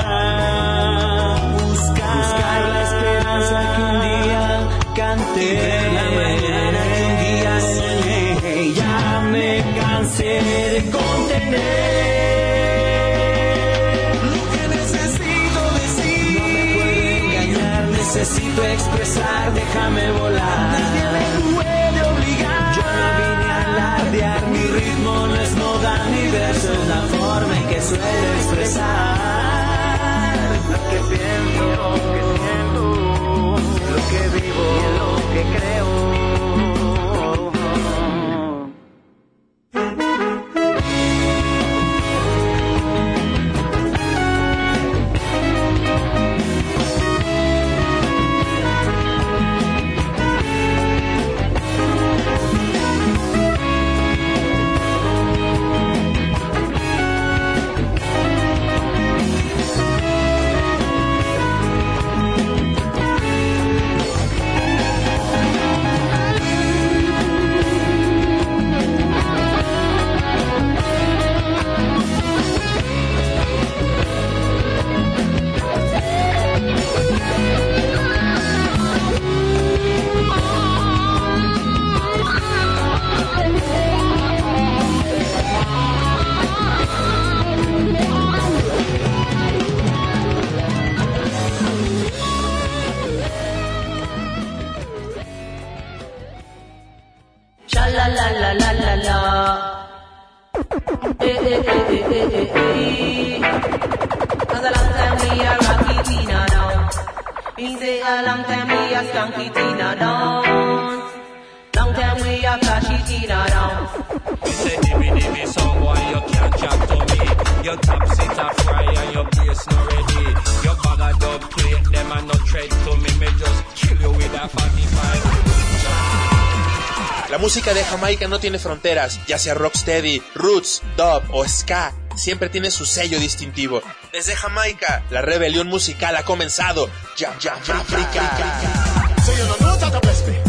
buscar, 1.53 2.17
buscar 2.17 2.69
la 2.69 2.83
esperanza 2.83 3.57
que 3.75 3.81
un 3.81 4.01
día 4.01 4.69
canté. 4.95 5.49
La 5.93 6.11
mañana 6.11 6.79
que 6.93 7.01
un 7.09 7.15
día 7.25 7.53
soñé, 7.59 8.73
ya 8.75 8.95
me 9.31 9.49
cansé 9.79 10.33
de 10.73 10.81
contener. 10.91 11.92
Necesito 18.23 18.63
expresar, 18.63 19.53
déjame 19.53 20.11
volar. 20.13 20.59
Nadie 20.71 21.03
me 21.15 21.23
puede 21.55 21.99
obligar. 22.13 22.73
Yo 22.73 22.83
no 22.99 23.07
vine 23.19 23.47
a 23.51 23.53
alardear, 23.65 24.41
mi 24.47 24.63
ritmo 24.79 25.27
no 25.27 25.35
es 25.35 25.51
moda, 25.57 25.91
mi 26.09 26.31
verso 26.31 26.71
es 26.71 26.87
la 26.87 27.01
forma 27.17 27.53
en 27.57 27.67
que 27.67 27.81
suelo 27.81 28.27
expresar 28.39 29.17
lo 30.71 30.79
que 30.89 30.99
pienso, 31.11 31.63
lo 31.81 31.89
que 32.13 32.21
siento, 32.37 32.83
lo 33.91 33.99
que 34.09 34.21
vivo, 34.39 34.63
y 34.79 34.85
lo 34.97 35.07
que 35.33 35.41
creo. 35.57 36.22
Jamaica 128.13 128.27
no 128.27 128.39
tiene 128.39 128.59
fronteras, 128.59 129.19
ya 129.25 129.39
sea 129.39 129.55
rocksteady, 129.55 130.21
roots, 130.35 130.83
dub 130.95 131.23
o 131.31 131.47
ska, 131.47 131.91
siempre 132.15 132.47
tiene 132.47 132.69
su 132.69 132.85
sello 132.85 133.17
distintivo. 133.17 133.81
Desde 134.11 134.35
Jamaica, 134.35 135.03
la 135.09 135.23
rebelión 135.23 135.65
musical 135.65 136.15
ha 136.15 136.23
comenzado. 136.23 136.91
Ya, 137.17 137.35
ya, 137.39 137.55
África. 137.55 138.37
So 139.25 140.42